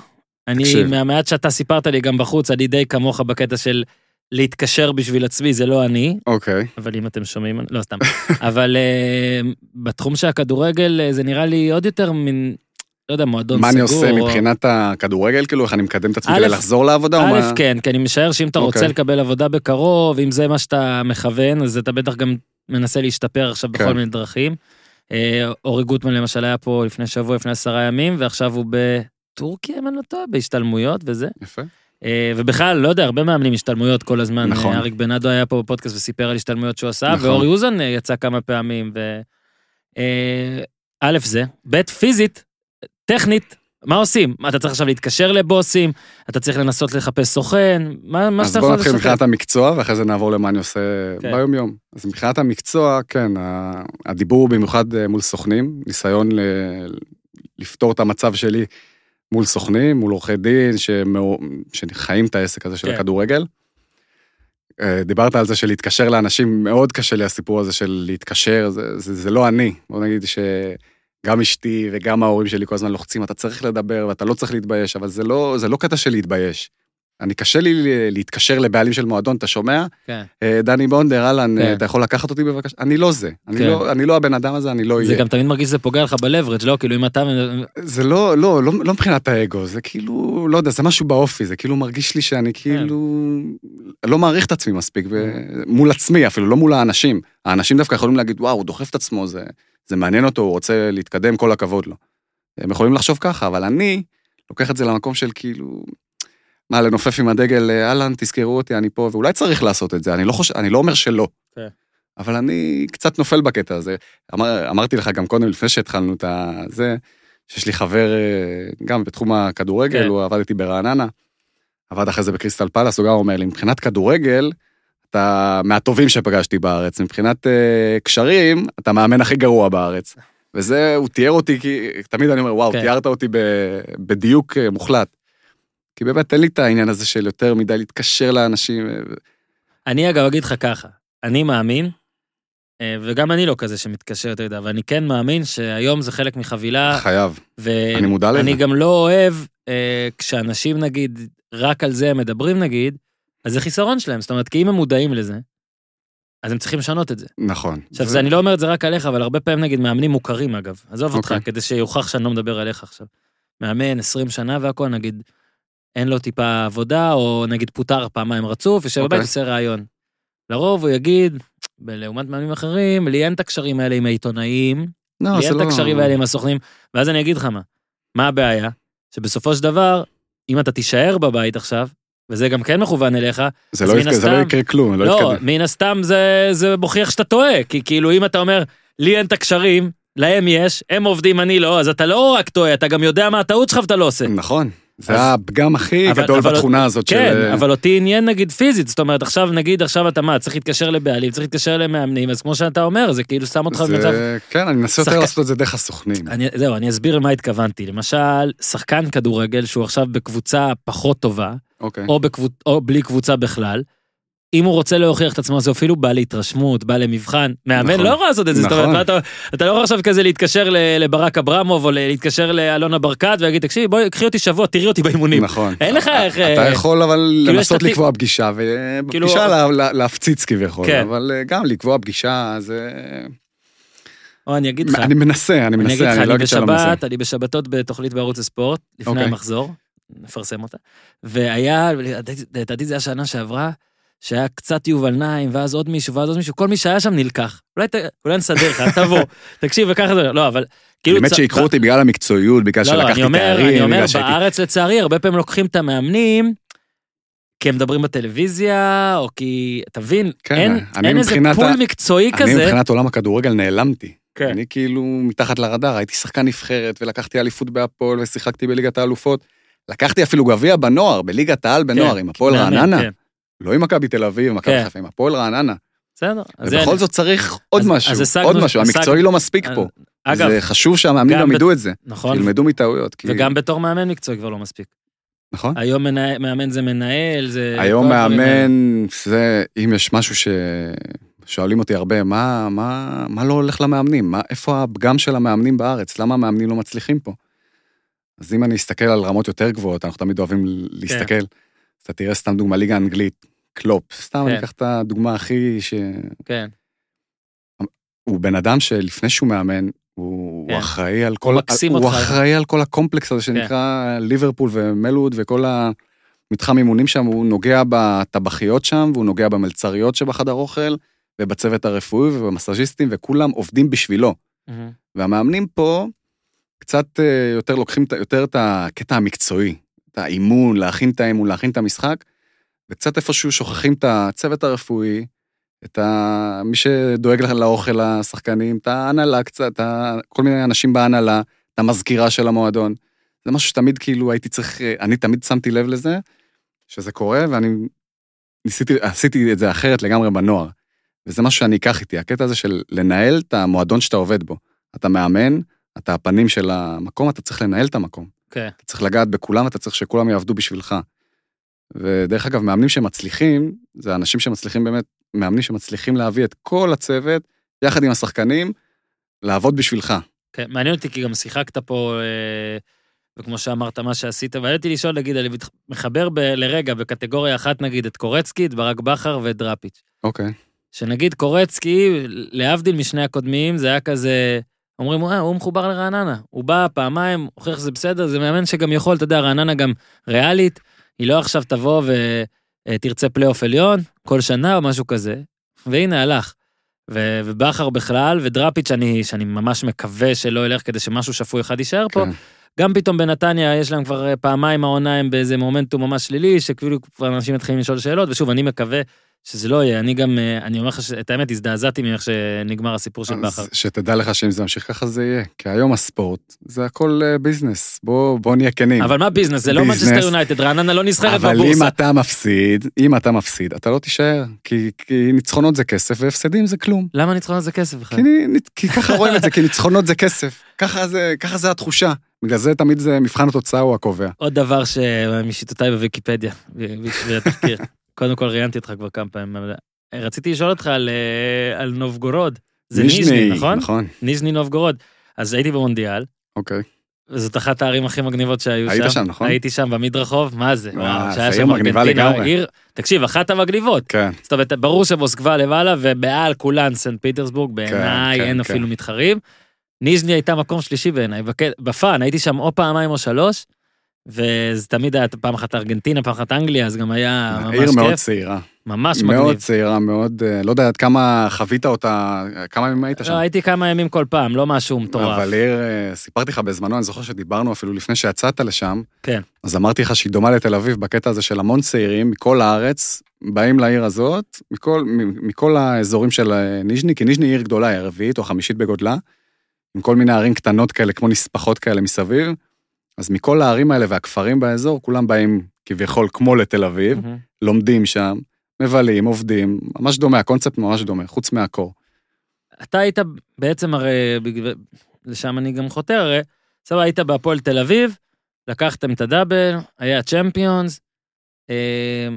[0.48, 0.88] אני, תקשיב.
[0.88, 3.84] מהמעט שאתה סיפרת לי גם בחוץ, אני די כמוך בקטע של
[4.32, 6.18] להתקשר בשביל עצמי, זה לא אני.
[6.28, 6.66] אוקיי.
[6.78, 7.98] אבל אם אתם שומעים, לא סתם.
[8.50, 12.56] אבל uh, בתחום של הכדורגל זה נראה לי עוד יותר מין,
[13.10, 13.82] לא יודע, מועדון מה סגור.
[13.82, 17.22] אני עושה מבחינת הכדורגל, כאילו, איך אני מקדם את עצמי כדי לחזור לעבודה?
[17.22, 17.52] א', מה?
[17.56, 18.90] כן, כי אני משער שאם אתה רוצה אוקיי.
[18.90, 22.36] לקבל עבודה בקרוב, אם זה מה שאתה מכוון, אז אתה בטח גם
[22.70, 23.94] מנסה להשתפר עכשיו בכל כן.
[23.94, 24.56] מיני דרכים.
[25.12, 29.88] אה, אורי גוטמן למשל היה פה לפני שבוע, לפני עשרה ימים, ועכשיו הוא בטורקיה, אם
[29.88, 31.28] אני לא טועה, בהשתלמויות וזה.
[31.42, 31.62] יפה.
[32.04, 34.50] אה, ובכלל, לא יודע, הרבה מאמנים השתלמויות כל הזמן.
[34.50, 34.74] נכון.
[34.74, 37.30] אה, אריק בנאדו היה פה בפודקאסט וסיפר על השתלמויות שהוא עשה, נכון.
[37.30, 38.92] ואורי אוזן יצא כמה פעמים.
[38.96, 39.22] ו...
[41.02, 42.44] א' זה, ב' פיזית,
[43.12, 44.36] טכנית, מה עושים?
[44.40, 45.92] מה, אתה צריך עכשיו להתקשר לבוסים?
[46.30, 47.82] אתה צריך לנסות לחפש סוכן?
[48.04, 49.06] מה מה אז שאתה בוא יכול נתחיל לשתף?
[49.06, 50.80] מבחינת המקצוע, ואחרי זה נעבור למה אני עושה
[51.22, 51.32] כן.
[51.32, 51.76] ביום-יום.
[51.96, 53.32] אז מבחינת המקצוע, כן,
[54.06, 56.88] הדיבור הוא במיוחד אה, מול סוכנים, ניסיון ל-
[57.60, 58.66] לפתור את המצב שלי
[59.32, 61.38] מול סוכנים, מול עורכי דין, שמאו-
[61.74, 62.94] שחיים את העסק הזה של כן.
[62.94, 63.46] הכדורגל.
[64.82, 69.16] אה, דיברת על זה שלהתקשר לאנשים, מאוד קשה לי הסיפור הזה של להתקשר, זה, זה,
[69.16, 69.74] זה לא אני.
[69.90, 70.24] בוא נגיד
[71.28, 74.96] שגם אשתי וגם ההורים שלי כל הזמן לוחצים, אתה צריך לדבר ואתה לא צריך להתבייש,
[74.96, 76.70] אבל זה לא, זה לא קטע של להתבייש.
[77.22, 77.74] אני קשה לי
[78.12, 79.86] להתקשר לבעלים של מועדון, אתה שומע?
[80.08, 80.24] כן.
[80.44, 81.62] אה, דני בונדר, אהלן, כן.
[81.62, 82.76] אה, אתה יכול לקחת אותי בבקשה?
[82.80, 83.32] אני לא זה.
[83.48, 83.68] אני, כן.
[83.68, 85.20] לא, אני לא הבן אדם הזה, אני לא זה אהיה.
[85.20, 86.78] גם תמיד מרגיש שזה פוגע לך בלברג', לא?
[86.80, 87.24] כאילו אם אתה...
[87.76, 91.56] זה לא, לא, לא, לא מבחינת האגו, זה כאילו, לא יודע, זה משהו באופי, זה
[91.56, 92.28] כאילו מרגיש לי כן.
[92.28, 93.20] שאני כאילו
[94.06, 95.34] לא מעריך את עצמי מספיק, ו-
[95.68, 97.22] מול עצמי אפילו, לא מול האנשים.
[97.46, 99.44] האנשים דווקא יכולים להגיד, וואו, הוא דוחף את עצמו, זה,
[99.88, 101.96] זה מעניין אותו, הוא רוצה להתקדם, כל הכבוד לו.
[102.58, 104.04] הם יכולים לחשוב ככה, אבל אני
[104.50, 105.84] לוקח את זה למקום של כאילו,
[106.70, 110.14] מה, לנופף עם הדגל, אה, אהלן, תזכרו אותי, אני פה, ואולי צריך לעשות את זה,
[110.14, 111.28] אני לא חושב, אני לא אומר שלא.
[111.56, 111.68] כן.
[112.18, 113.96] אבל אני קצת נופל בקטע הזה.
[114.34, 116.24] אמר, אמרתי לך גם קודם, לפני שהתחלנו את
[116.70, 116.96] זה,
[117.48, 120.08] שיש לי חבר אה, גם בתחום הכדורגל, כן.
[120.08, 121.08] הוא עבד איתי ברעננה,
[121.90, 124.52] עבד אחרי זה בקריסטל פלאס, הוא גם אומר לי, מבחינת כדורגל,
[125.10, 130.16] אתה מהטובים שפגשתי בארץ, מבחינת אה, קשרים, אתה המאמן הכי גרוע בארץ.
[130.54, 132.82] וזה, הוא תיאר אותי, כי תמיד אני אומר, וואו, כן.
[132.82, 133.38] תיארת אותי ב,
[134.00, 135.17] בדיוק מוחלט.
[135.98, 138.90] כי באמת אין לי את העניין הזה של יותר מדי להתקשר לאנשים.
[138.90, 138.94] אה,
[139.88, 140.88] אני אגב אגיד לך ככה,
[141.24, 141.90] אני מאמין,
[142.82, 146.36] אה, וגם אני לא כזה שמתקשר, אתה יודע, אבל אני כן מאמין שהיום זה חלק
[146.38, 148.52] מחבילה, חייב, ואני אני מודע לזה.
[148.60, 149.34] גם לא אוהב
[149.68, 151.20] אה, כשאנשים נגיד,
[151.54, 152.98] רק על זה הם מדברים נגיד,
[153.46, 155.40] אז זה חיסרון שלהם, זאת אומרת, כי אם הם מודעים לזה,
[156.44, 157.26] אז הם צריכים לשנות את זה.
[157.38, 157.80] נכון.
[157.92, 160.12] עכשיו, זה- זה, אני לא אומר את זה רק עליך, אבל הרבה פעמים נגיד מאמנים
[160.12, 161.42] מוכרים אגב, עזוב אותך, אוקיי.
[161.46, 163.08] כדי שיוכח שאני לא מדבר עליך עכשיו.
[163.62, 165.24] מאמן 20 שנה והכל, נגיד,
[165.96, 169.18] אין לו טיפה עבודה, או נגיד פוטר פעמיים רצוף, יושב אוקיי.
[169.18, 169.86] בבית עושה ראיון.
[170.50, 171.44] לרוב הוא יגיד,
[171.88, 174.88] לעומת מאמנים אחרים, לי אין את הקשרים האלה עם העיתונאים,
[175.22, 176.58] לא, לי אין את לא- הקשרים האלה עם הסוכנים,
[176.94, 177.62] ואז אני אגיד לך מה,
[178.16, 178.70] מה הבעיה?
[179.16, 180.04] שבסופו של דבר,
[180.50, 181.88] אם אתה תישאר בבית עכשיו,
[182.30, 185.32] וזה גם כן מכוון אליך, זה לא יקרה- זה לא הסתם- יקרה כלום, לא לא,
[185.34, 185.46] יתקדם.
[185.46, 188.64] מן הסתם זה, זה מוכיח שאתה טועה, כי כאילו אם אתה אומר,
[189.00, 192.74] לי אין את הקשרים, להם יש, הם עובדים, אני לא, אז אתה לא רק טועה,
[192.74, 194.28] אתה גם יודע מה הטעות שלך ואתה לא עושה.
[194.28, 194.70] נכון.
[194.98, 197.16] זה אז- הפגם הכי אבל- גדול אבל- בתכונה הזאת של...
[197.16, 200.90] כן, אבל אותי עניין נגיד פיזית, זאת אומרת, עכשיו נגיד, עכשיו אתה מה, צריך להתקשר
[200.90, 204.12] לבעלים, צריך להתקשר למאמנים, אז כמו שאתה אומר, זה כאילו שם אותך במצב...
[204.12, 206.28] זה- כן, אני מנסה יותר שחקן- לעשות את זה דרך הסוכנים.
[206.28, 207.86] אני, זהו, אני אסביר למה התכוונתי.
[207.86, 208.18] למשל,
[208.62, 212.06] שחקן כדורגל שהוא עכשיו בקבוצה פחות טובה, אוקיי.
[212.10, 212.52] או, בקבוצ...
[212.66, 213.82] או בלי קבוצה בכלל,
[214.54, 217.54] אם הוא רוצה להוכיח את עצמו, זה אפילו בא להתרשמות, בא למבחן.
[217.66, 218.06] מאמן נכון.
[218.06, 219.02] לא יכול לעשות את זה, זאת אומרת, נכון.
[219.02, 219.20] אתה,
[219.54, 224.10] אתה לא יכול עכשיו כזה להתקשר לברק אברמוב, או להתקשר לאלונה ברקת, ולהגיד, תקשיב, בואי,
[224.10, 225.44] קחי אותי שבוע, תראי אותי באימונים.
[225.44, 225.76] נכון.
[225.82, 226.38] אין לך איך...
[226.38, 228.52] אתה אה, יכול אבל כאילו, לנסות לקבוע פגישה,
[229.10, 231.02] כאילו- ובפגישה לה- להפציץ כביכול, כן.
[231.02, 232.92] אבל אה, גם לקבוע פגישה זה...
[234.48, 236.94] או אני אגיד לך, אני מנסה, אני מנסה, אני אני לא אגיד שאני לא מנסה.
[237.08, 239.26] אני בשבתות בתוכנית בערוץ הספורט, לפני אוקיי.
[239.26, 239.74] המחזור,
[240.22, 240.78] נפרסם אותה,
[241.24, 241.92] והיה,
[242.56, 243.72] לדעתי זה היה שנה שעברה,
[244.22, 247.62] שהיה קצת יובל נעים, ואז עוד מישהו, ואז עוד מישהו, כל מי שהיה שם נלקח.
[247.78, 249.20] אולי, ת- אולי נסדר לך, תבוא,
[249.62, 250.66] תקשיב, וככה זה, לא, אבל
[251.04, 251.18] כאילו...
[251.18, 253.96] האמת צ- שיקחו אותי בגלל המקצועיות, בגלל לא, לא, אני שלקחתי אומר, תארים, אני אומר,
[253.96, 254.30] בגלל שהייתי...
[254.32, 256.54] בארץ לצערי, הרבה פעמים לוקחים את המאמנים,
[257.60, 262.30] כי הם מדברים בטלוויזיה, או כי, תבין, כן, אין, אני אין איזה פול ה- מקצועי
[262.30, 262.56] אני כזה.
[262.66, 264.14] מבחינת עולם הכדורגל נעלמתי.
[264.36, 264.48] כן.
[264.50, 269.46] אני כאילו מתחת לרדאר, הייתי שחקן נבחרת ולקחתי אליפות בהפועל ושיחקתי בליגת האלופות.
[269.90, 273.02] לקחתי אפילו גביע בנוער, בליגת העל בנוער, כן, עם הפועל רעננה.
[273.02, 273.10] כן,
[273.62, 274.84] לא עם מכבי תל אביב, מכבי כן.
[274.84, 275.74] חיפה, עם הפועל רעננה.
[276.16, 276.42] בסדר.
[276.60, 279.76] ובכל אני- זאת צריך עוד אז- משהו, אז עוד משהו, השג- המקצועי לא מספיק אז-
[279.76, 279.88] פה.
[280.24, 283.16] אגב, זה חשוב שהמאמנים גם ידעו את זה, נכון, שילמדו מטעויות.
[283.16, 284.88] כי- וגם בתור מאמן מקצועי כבר לא מספיק.
[285.54, 285.78] נכון?
[285.78, 287.76] היום מנהל- מאמן זה מנהל, זה...
[287.80, 288.10] היום.
[288.10, 290.36] מאמן, זה, אם יש משהו
[291.46, 294.32] ששואלים אותי הרבה, מה, מה, מה לא הולך למאמנים?
[294.32, 296.20] מה, איפה הפגם של המאמנים בארץ?
[296.20, 297.34] למה המאמנים לא מצליחים פה?
[298.42, 301.40] אז אם אני אסתכל על רמות יותר גבוהות, אנחנו תמיד אוהבים להסתכל,
[301.98, 304.48] אז אתה תראה סתם דוגמה, ליגה אנגלית, קלופ, סתם כן.
[304.48, 305.94] אני אקח את הדוגמה הכי ש...
[306.46, 306.68] כן,
[308.24, 310.74] הוא בן אדם שלפני שהוא מאמן, הוא, כן.
[310.74, 312.16] הוא אחראי על כל, מקסים הוא אותך.
[312.16, 312.24] כן.
[312.24, 318.86] אחראי על כל הקומפלקס הזה שנקרא ליברפול ומלווד וכל המתחם אימונים שם, הוא נוגע בטבחיות
[318.86, 320.96] שם, והוא נוגע במלצריות שבחדר אוכל,
[321.42, 324.36] ובצוות הרפואי ובמסאז'יסטים, וכולם עובדים בשבילו.
[324.68, 324.92] מהמם.
[325.16, 326.08] והמאמנים פה
[326.80, 329.76] קצת אה, יותר לוקחים יותר את הקטע המקצועי,
[330.18, 332.26] האימון, להכין את האימון, להכין את המשחק,
[332.92, 335.26] וקצת איפשהו שוכחים את הצוות הרפואי,
[335.86, 336.62] את ה...
[336.66, 340.18] מי שדואג לך לאוכל לשחקנים, את ההנהלה קצת, את ה...
[340.30, 341.42] כל מיני אנשים בהנהלה,
[341.74, 342.96] את המזכירה של המועדון.
[343.46, 346.20] זה משהו שתמיד כאילו הייתי צריך, אני תמיד שמתי לב לזה,
[346.88, 347.68] שזה קורה, ואני
[348.66, 350.68] ניסיתי, עשיתי את זה אחרת לגמרי בנוער.
[351.28, 354.58] וזה משהו שאני אקח איתי, הקטע הזה של לנהל את המועדון שאתה עובד בו.
[354.96, 355.60] אתה מאמן,
[355.98, 358.37] אתה הפנים של המקום, אתה צריך לנהל את המקום.
[358.52, 358.68] כן.
[358.76, 360.96] אתה צריך לגעת בכולם, אתה צריך שכולם יעבדו בשבילך.
[361.96, 367.48] ודרך אגב, מאמנים שמצליחים, זה אנשים שמצליחים באמת, מאמנים שמצליחים להביא את כל הצוות,
[367.82, 368.72] יחד עם השחקנים,
[369.44, 370.14] לעבוד בשבילך.
[370.54, 372.78] כן, מעניין אותי כי גם שיחקת פה, אה,
[373.40, 375.50] וכמו שאמרת, מה שעשית, ועניין אותי לשאול, נגיד, אני
[375.90, 380.02] מחבר ב- לרגע, בקטגוריה אחת, נגיד, את קורצקי, את ברק בכר ואת דראפיץ'.
[380.24, 380.54] אוקיי.
[380.92, 384.60] שנגיד קורצקי, להבדיל משני הקודמים, זה היה כזה,
[385.00, 386.38] אומרים, אה, הוא מחובר לרעננה.
[386.50, 389.94] הוא בא פעמיים, הוכיח שזה בסדר, זה מאמן שגם יכול, אתה יודע, רעננה גם
[390.28, 390.80] ריאלית,
[391.20, 392.04] היא לא עכשיו תבוא
[392.90, 395.36] ותרצה פלייאוף עליון, כל שנה או משהו כזה,
[395.86, 396.54] והנה הלך.
[397.12, 402.08] ו- ובכר בכלל, ודראפיץ', שאני, שאני ממש מקווה שלא ילך כדי שמשהו שפוי אחד יישאר
[402.12, 402.26] פה.
[402.26, 402.32] כן.
[402.80, 407.02] גם פתאום בנתניה יש להם כבר אה, פעמיים העונה הם באיזה מומנטום ממש שלילי, שכאילו
[407.02, 409.02] כבר אנשים מתחילים לשאול שאלות, ושוב, אני מקווה
[409.44, 410.00] שזה לא יהיה.
[410.00, 413.64] אני גם, אה, אני אומר לך שאת האמת, הזדעזעתי מאיך שנגמר הסיפור של בכר.
[413.72, 415.44] שתדע לך שאם זה ימשיך ככה זה יהיה.
[415.58, 418.00] כי היום הספורט, זה הכל אה, ביזנס.
[418.04, 419.02] בוא, בוא נהיה כנים.
[419.04, 419.62] אבל מה ביזנס?
[419.62, 420.04] זה לא ביזנס.
[420.04, 421.88] מנצ'סטר יונייטד, רעננה לא נסחרת אבל אם בבורסה.
[421.88, 424.46] אתה מפסיד, אם אתה מפסיד, אתה לא תישאר.
[424.64, 427.08] כי, כי ניצחונות זה כסף והפסדים זה כלום.
[427.14, 428.20] למה ניצחון זה כסף בכלל?
[428.24, 430.62] כי, כי ככה רואים את זה, כי ניצחונות זה כסף.
[430.78, 432.14] ככה זה, ככה זה התחושה.
[432.44, 434.30] בגלל זה תמיד זה מבחן התוצאה הוא הקובע.
[434.38, 437.78] עוד דבר ששיטטתי בוויקיפדיה, בשביל התחקיר.
[438.18, 439.56] קודם כל ראיינתי אותך כבר כמה פעמים.
[439.56, 439.74] אבל
[440.16, 442.60] רציתי לשאול אותך על, אה, על נובגורוד.
[442.90, 443.78] זה ניז'ני, נכון?
[443.78, 445.04] נכון, ניז'ני נובגורוד.
[445.38, 446.26] אז הייתי במונדיאל,
[446.56, 446.82] אוקיי.
[447.30, 449.02] וזאת אחת הערים הכי מגניבות שהיו שם.
[449.02, 449.48] היית שם, נכון?
[449.48, 450.90] הייתי שם במדרחוב, מה זה?
[450.90, 452.46] אה, וואו, זה שהיה שם מגניבה לגמרי.
[452.46, 454.04] עיר, תקשיב, אחת המגניבות.
[454.08, 458.60] כן, זאת אומרת, ברור שמוסקבה למעלה, ומעל כולן סנט פיטרסבורג, בעיניי כן, אין כן.
[458.60, 459.40] אפילו מתחרים.
[460.02, 461.42] ניז'ני הייתה מקום שלישי בעיניי,
[461.80, 463.66] בפאן, הייתי שם או פעמיים או שלוש,
[464.28, 468.10] וזה תמיד היה פעם אחת ארגנטינה, פעם אחת אנגליה, אז גם היה ממש עיר מאוד
[468.10, 468.60] כיף, צעירה.
[468.86, 469.60] ממש מאוד מגניב.
[469.60, 473.32] צעירה, מאוד, אה, לא יודע עד כמה חווית אותה, כמה ימים היית שם.
[473.32, 475.40] לא, הייתי כמה ימים כל פעם, לא משהו מטורף.
[475.40, 479.42] אבל עיר, אה, סיפרתי לך בזמנו, אני זוכר שדיברנו אפילו לפני שיצאת לשם, כן.
[479.64, 483.80] אז אמרתי לך שהיא דומה לתל אביב בקטע הזה של המון צעירים מכל הארץ, באים
[483.80, 485.04] לעיר הזאת, מכל,
[485.42, 489.16] מכל האזורים של אה, ניז'ני, כי ניז'ני היא עיר גדולה, היא הרביעית או החמישית בגודלה,
[489.96, 492.54] עם כל מיני ערים קטנות כאלה, כמו נספחות כאלה מסביב,
[493.18, 497.38] אז מכל הערים האלה והכפרים באזור, כולם באים כביכול כמו לתל אביב, מהמם.
[497.62, 498.38] לומדים שם,
[498.82, 501.94] מבלים, עובדים, ממש דומה, הקונספט ממש דומה, חוץ מהקור.
[502.84, 503.20] אתה היית
[503.58, 504.40] בעצם הרי,
[505.26, 506.40] לשם אני גם חותר, הרי,
[506.86, 508.18] סבבה, היית בהפועל תל אביב,
[508.68, 511.00] לקחתם את הדאבל, היה צ'מפיונס,
[511.70, 512.28] אה,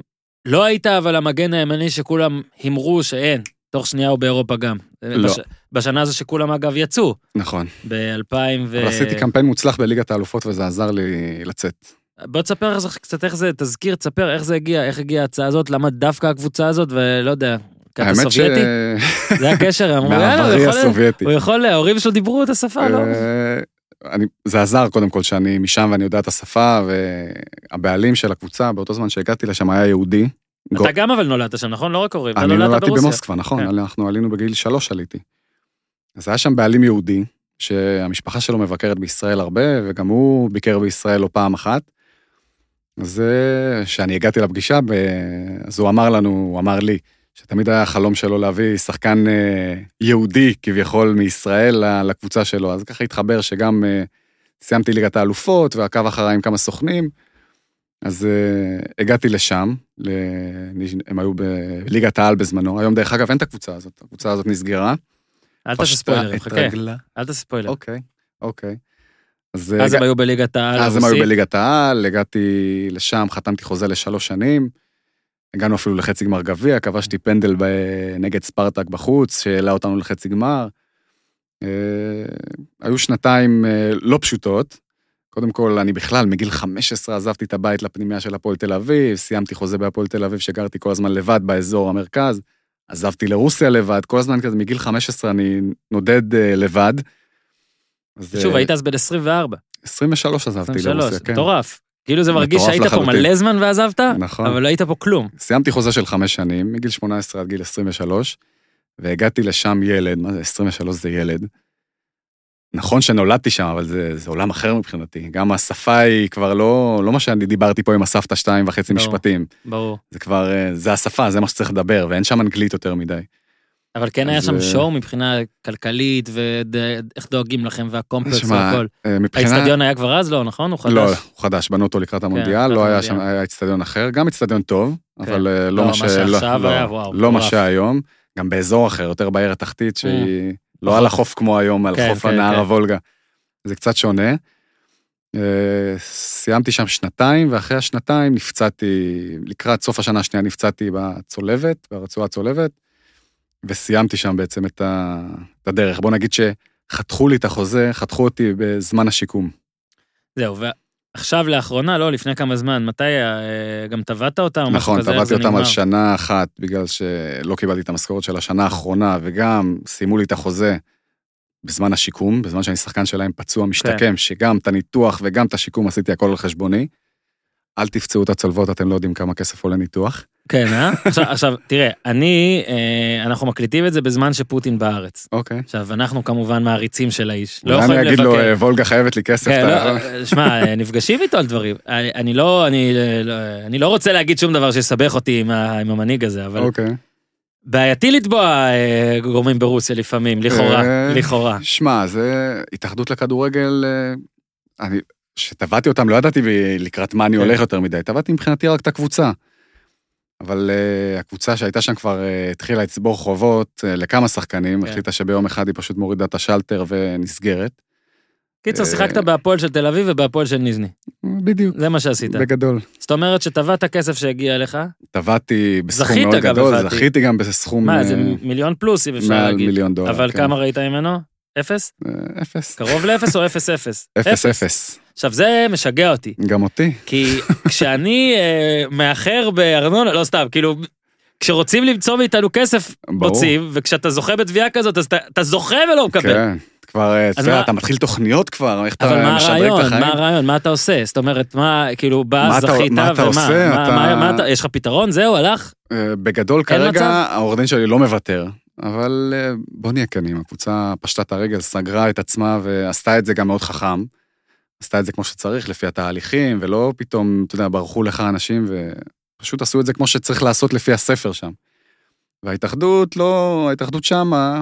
[0.44, 4.76] לא היית אבל המגן הימני שכולם הימרו שאין, תוך שנייה הוא באירופה גם.
[5.02, 5.28] לא.
[5.72, 7.66] בש, בשנה הזו שכולם אגב יצאו, נכון.
[7.88, 8.34] ב-2000
[8.68, 8.78] ו...
[8.78, 11.04] אבל עשיתי קמפיין מוצלח בליגת האלופות וזה עזר לי
[11.44, 11.74] לצאת.
[12.26, 15.70] בוא תספר זה- קצת איך זה, תזכיר, תספר איך זה הגיע, איך הגיעה ההצעה הזאת,
[15.70, 17.56] למה דווקא הקבוצה הזאת, ולא יודע,
[17.98, 18.16] ש...
[18.16, 18.60] סובייטי?
[19.38, 20.78] זה הקשר, אמרו, יאללה, הוא מעברי יכול...
[20.80, 21.24] הסובייטי.
[21.24, 22.98] הוא יכול, ההורים שלו דיברו את השפה, לא?
[22.98, 23.60] אה,
[24.12, 26.80] אני, זה עזר קודם כל שאני משם ואני יודע את השפה,
[27.72, 30.28] והבעלים של הקבוצה, באותו זמן שהגעתי לשם היה יהודי.
[30.74, 31.92] גו- אתה גם אבל נולדת שם, נכון?
[31.92, 33.02] לא רק הורים, אתה אני נולדת נולדתי ברוסיה.
[33.02, 33.78] במוסקבה, נכון, כן.
[33.78, 35.18] אנחנו עלינו בגיל שלוש עליתי.
[36.16, 37.24] אז היה שם בעלים יהודי,
[37.58, 41.82] שהמשפחה שלו מבקרת בישראל הרבה, וגם הוא ביקר בישראל לא פעם אחת.
[43.00, 44.80] אז אה, כשאני הגעתי לפגישה,
[45.64, 46.98] אז הוא אמר לנו, הוא אמר לי,
[47.34, 53.40] שתמיד היה החלום שלו להביא שחקן אה, יהודי כביכול מישראל לקבוצה שלו, אז ככה התחבר
[53.40, 54.04] שגם אה,
[54.62, 57.08] סיימתי ליגת האלופות ועקב אחריי עם כמה סוכנים,
[58.02, 58.28] אז
[58.98, 59.74] הגעתי לשם,
[61.06, 64.94] הם היו בליגת העל בזמנו, היום דרך אגב אין את הקבוצה הזאת, הקבוצה הזאת נסגרה.
[65.66, 66.56] אל תעשה ספוילרים, חכה.
[67.18, 67.68] אל תעשה ספוילר.
[67.70, 68.00] אוקיי,
[68.42, 68.76] אוקיי.
[69.54, 71.18] אז, אז הגע- הם היו בליגת העל אז הם היו.
[71.24, 72.48] בליגת העל, הגעתי
[72.90, 74.68] לשם, חתמתי חוזה לשלוש שנים,
[75.54, 80.68] הגענו אפילו לחצי גמר גביע, כבשתי פנדל ב- נגד ספרטק בחוץ, שהעלה אותנו לחצי גמר.
[81.62, 81.68] אה,
[82.82, 84.78] היו שנתיים אה, לא פשוטות.
[85.30, 89.54] קודם כל, אני בכלל, מגיל 15 עזבתי את הבית לפנימיה של הפועל תל אביב, סיימתי
[89.54, 92.40] חוזה בהפועל תל אביב, שגרתי כל הזמן לבד באזור המרכז,
[92.90, 96.94] עזבתי לרוסיה לבד, כל הזמן כזה, מגיל 15 אני נודד אה, לבד.
[98.16, 101.32] אז, שוב, אה, היית אז בן 24, 23 עזבתי 23, לרוסיה, כן.
[101.32, 101.80] מטורף.
[102.04, 103.16] כאילו זה מרגיש שהיית פה לחלוטין.
[103.16, 104.46] מלא זמן ועזבת, נכון.
[104.46, 105.28] אבל לא היית פה כלום.
[105.38, 108.38] סיימתי חוזה של חמש שנים, מגיל 18 עד גיל 23,
[108.98, 111.46] והגעתי לשם ילד, מה זה, 23 זה ילד.
[112.74, 115.28] נכון שנולדתי שם, אבל זה, זה עולם אחר מבחינתי.
[115.30, 119.06] גם השפה היא כבר לא, לא מה שאני דיברתי פה עם הסבתא שתיים וחצי ברור.
[119.06, 119.44] משפטים.
[119.64, 119.98] ברור.
[120.10, 123.20] זה כבר, אה, זה השפה, זה מה שצריך לדבר, ואין שם אנגלית יותר מדי.
[123.96, 128.86] אבל כן היה אז, שם אה, שואו מבחינה כלכלית, ואיך דואגים לכם, והקומפלקס שמע, והכל.
[129.06, 129.50] אה, מבחינה...
[129.50, 130.32] האיצטדיון היה כבר אז?
[130.32, 130.70] לא, נכון?
[130.70, 130.92] הוא חדש.
[130.92, 133.20] לא, הוא חדש, בנו אותו לקראת המונדיאל, לקראת לא היה שם.
[133.20, 135.98] היה איצטדיון אחר, גם איצטדיון טוב, אבל אה, לא, לא מה ש...
[135.98, 137.42] שעכשיו לא- היה, לא- וואו, לא מה.
[137.42, 138.00] שהיום,
[138.38, 140.98] גם באזור אחר, יותר בעיר התחתית, שהיא לא פחות.
[140.98, 142.58] על החוף כמו היום, על כן, חוף כן, הנהר כן.
[142.58, 142.98] הוולגה.
[143.64, 144.34] זה קצת שונה.
[145.34, 152.70] אה, סיימתי שם שנתיים, ואחרי השנתיים נפצעתי, לקראת סוף השנה השנייה נפצעתי בצולבת, ברצועה הצולבת,
[153.64, 154.82] וסיימתי שם בעצם את
[155.66, 156.00] הדרך.
[156.00, 159.50] בוא נגיד שחתכו לי את החוזה, חתכו אותי בזמן השיקום.
[160.36, 160.56] זהו,
[161.14, 163.04] ועכשיו לאחרונה, לא, לפני כמה זמן, מתי?
[163.04, 165.12] אה, גם טבעת אותה או משהו נכון, כזה?
[165.12, 165.64] טבעתי זה אותם על?
[165.64, 170.76] שנה אחת, בגלל שלא קיבלתי את המשכורת של השנה האחרונה, וגם סיימו לי את החוזה
[171.64, 173.70] בזמן השיקום, בזמן שאני שחקן שלהם פצוע כן.
[173.70, 176.86] משתקם, שגם את הניתוח וגם את השיקום עשיתי הכל על חשבוני.
[177.78, 180.24] אל תפצעו את הצולבות, אתם לא יודעים כמה כסף עולה ניתוח.
[180.50, 180.90] כן, אה?
[181.04, 185.28] עכשיו, עכשיו, תראה, אני, אה, אנחנו מקליטים את זה בזמן שפוטין בארץ.
[185.32, 185.58] אוקיי.
[185.58, 187.60] עכשיו, אנחנו כמובן מעריצים של האיש.
[187.64, 188.22] לא אולי יכולים אני לבקר.
[188.22, 189.50] אגיד לו, "אה, וולגה חייבת לי כסף.
[189.50, 191.76] כן, אתה- לא, אה, שמע, אה, נפגשים איתו על דברים.
[191.88, 192.92] אני, אני לא, אני,
[193.24, 193.32] לא,
[193.66, 196.88] אני לא רוצה להגיד שום דבר שיסבך אותי עם, ה, עם המנהיג הזה, אבל אוקיי.
[197.64, 198.66] בעייתי לתבוע
[199.22, 200.82] גורמים ברוסיה לפעמים, לכאורה,
[201.14, 201.58] לכאורה.
[201.62, 203.84] שמע, זה התאחדות לכדורגל,
[204.80, 204.98] אני,
[205.36, 206.40] כשטבעתי אותם לא ידעתי
[206.78, 207.42] לקראת מה אני כן.
[207.42, 209.30] הולך יותר מדי, טבעתי מבחינתי רק את הקבוצה.
[210.40, 214.88] אבל uh, הקבוצה שהייתה שם כבר uh, התחילה לצבור חובות uh, לכמה שחקנים, כן.
[214.88, 217.72] החליטה שביום אחד היא פשוט מורידה את השלטר ונסגרת.
[218.62, 220.88] קיצר, שיחקת בהפועל של תל אביב ובהפועל של ניזני.
[221.24, 222.30] בדיוק, זה מה שעשית.
[222.30, 222.80] בגדול.
[222.98, 224.78] זאת אומרת שטבעת כסף שהגיע אליך,
[225.10, 226.96] טבעתי בסכום מאוד גדול, הבנתי.
[226.96, 229.66] זכיתי גם בסכום מה, זה מיליון פלוס, אם אפשר מעל להגיד.
[229.66, 230.10] מיליון דולר.
[230.10, 230.38] אבל כן.
[230.38, 231.18] כמה ראית ממנו?
[231.60, 231.92] אפס?
[232.42, 232.74] אפס.
[232.74, 234.08] קרוב לאפס או אפס אפס?
[234.18, 234.98] אפס אפס.
[235.14, 236.34] עכשיו, זה משגע אותי.
[236.46, 236.92] גם אותי.
[237.06, 240.76] כי כשאני אה, מאחר בארנונה, לא סתם, כאילו,
[241.40, 243.18] כשרוצים למצוא מאיתנו כסף, ברור.
[243.32, 246.34] מוצאים, וכשאתה זוכה בתביעה כזאת, אז אתה, אתה זוכה ולא מקבל.
[246.34, 246.56] כן.
[246.86, 249.84] כבר, אה, אתה מה- אתה מתחיל תוכניות כבר, איך אבל אתה מה משדרג את?
[249.86, 250.00] החיים.
[250.00, 250.46] מה הרעיון?
[250.46, 251.02] מה אתה עושה?
[251.04, 253.26] זאת אומרת, מה, כאילו, בא, מה זכית, מה אתה ומה?
[253.28, 253.68] עושה?
[253.68, 255.10] מה- אתה- מה- מה אתה- יש לך פתרון?
[255.10, 255.72] זהו, הלך?
[255.92, 257.06] אה, בגדול כרגע?
[257.06, 258.46] העורך דין שלי לא מוותר,
[258.82, 263.34] אבל אה, בוא נהיה כנים, הקבוצה פשטה את הרגל, סגרה את עצמה ועשתה את זה
[263.34, 264.02] גם מאוד חכם.
[264.82, 269.62] עשתה את זה כמו שצריך, לפי התהליכים, ולא פתאום, אתה יודע, ברחו לך אנשים ופשוט
[269.62, 271.50] עשו את זה כמו שצריך לעשות לפי הספר שם.
[272.42, 274.60] וההתאחדות לא, ההתאחדות שמה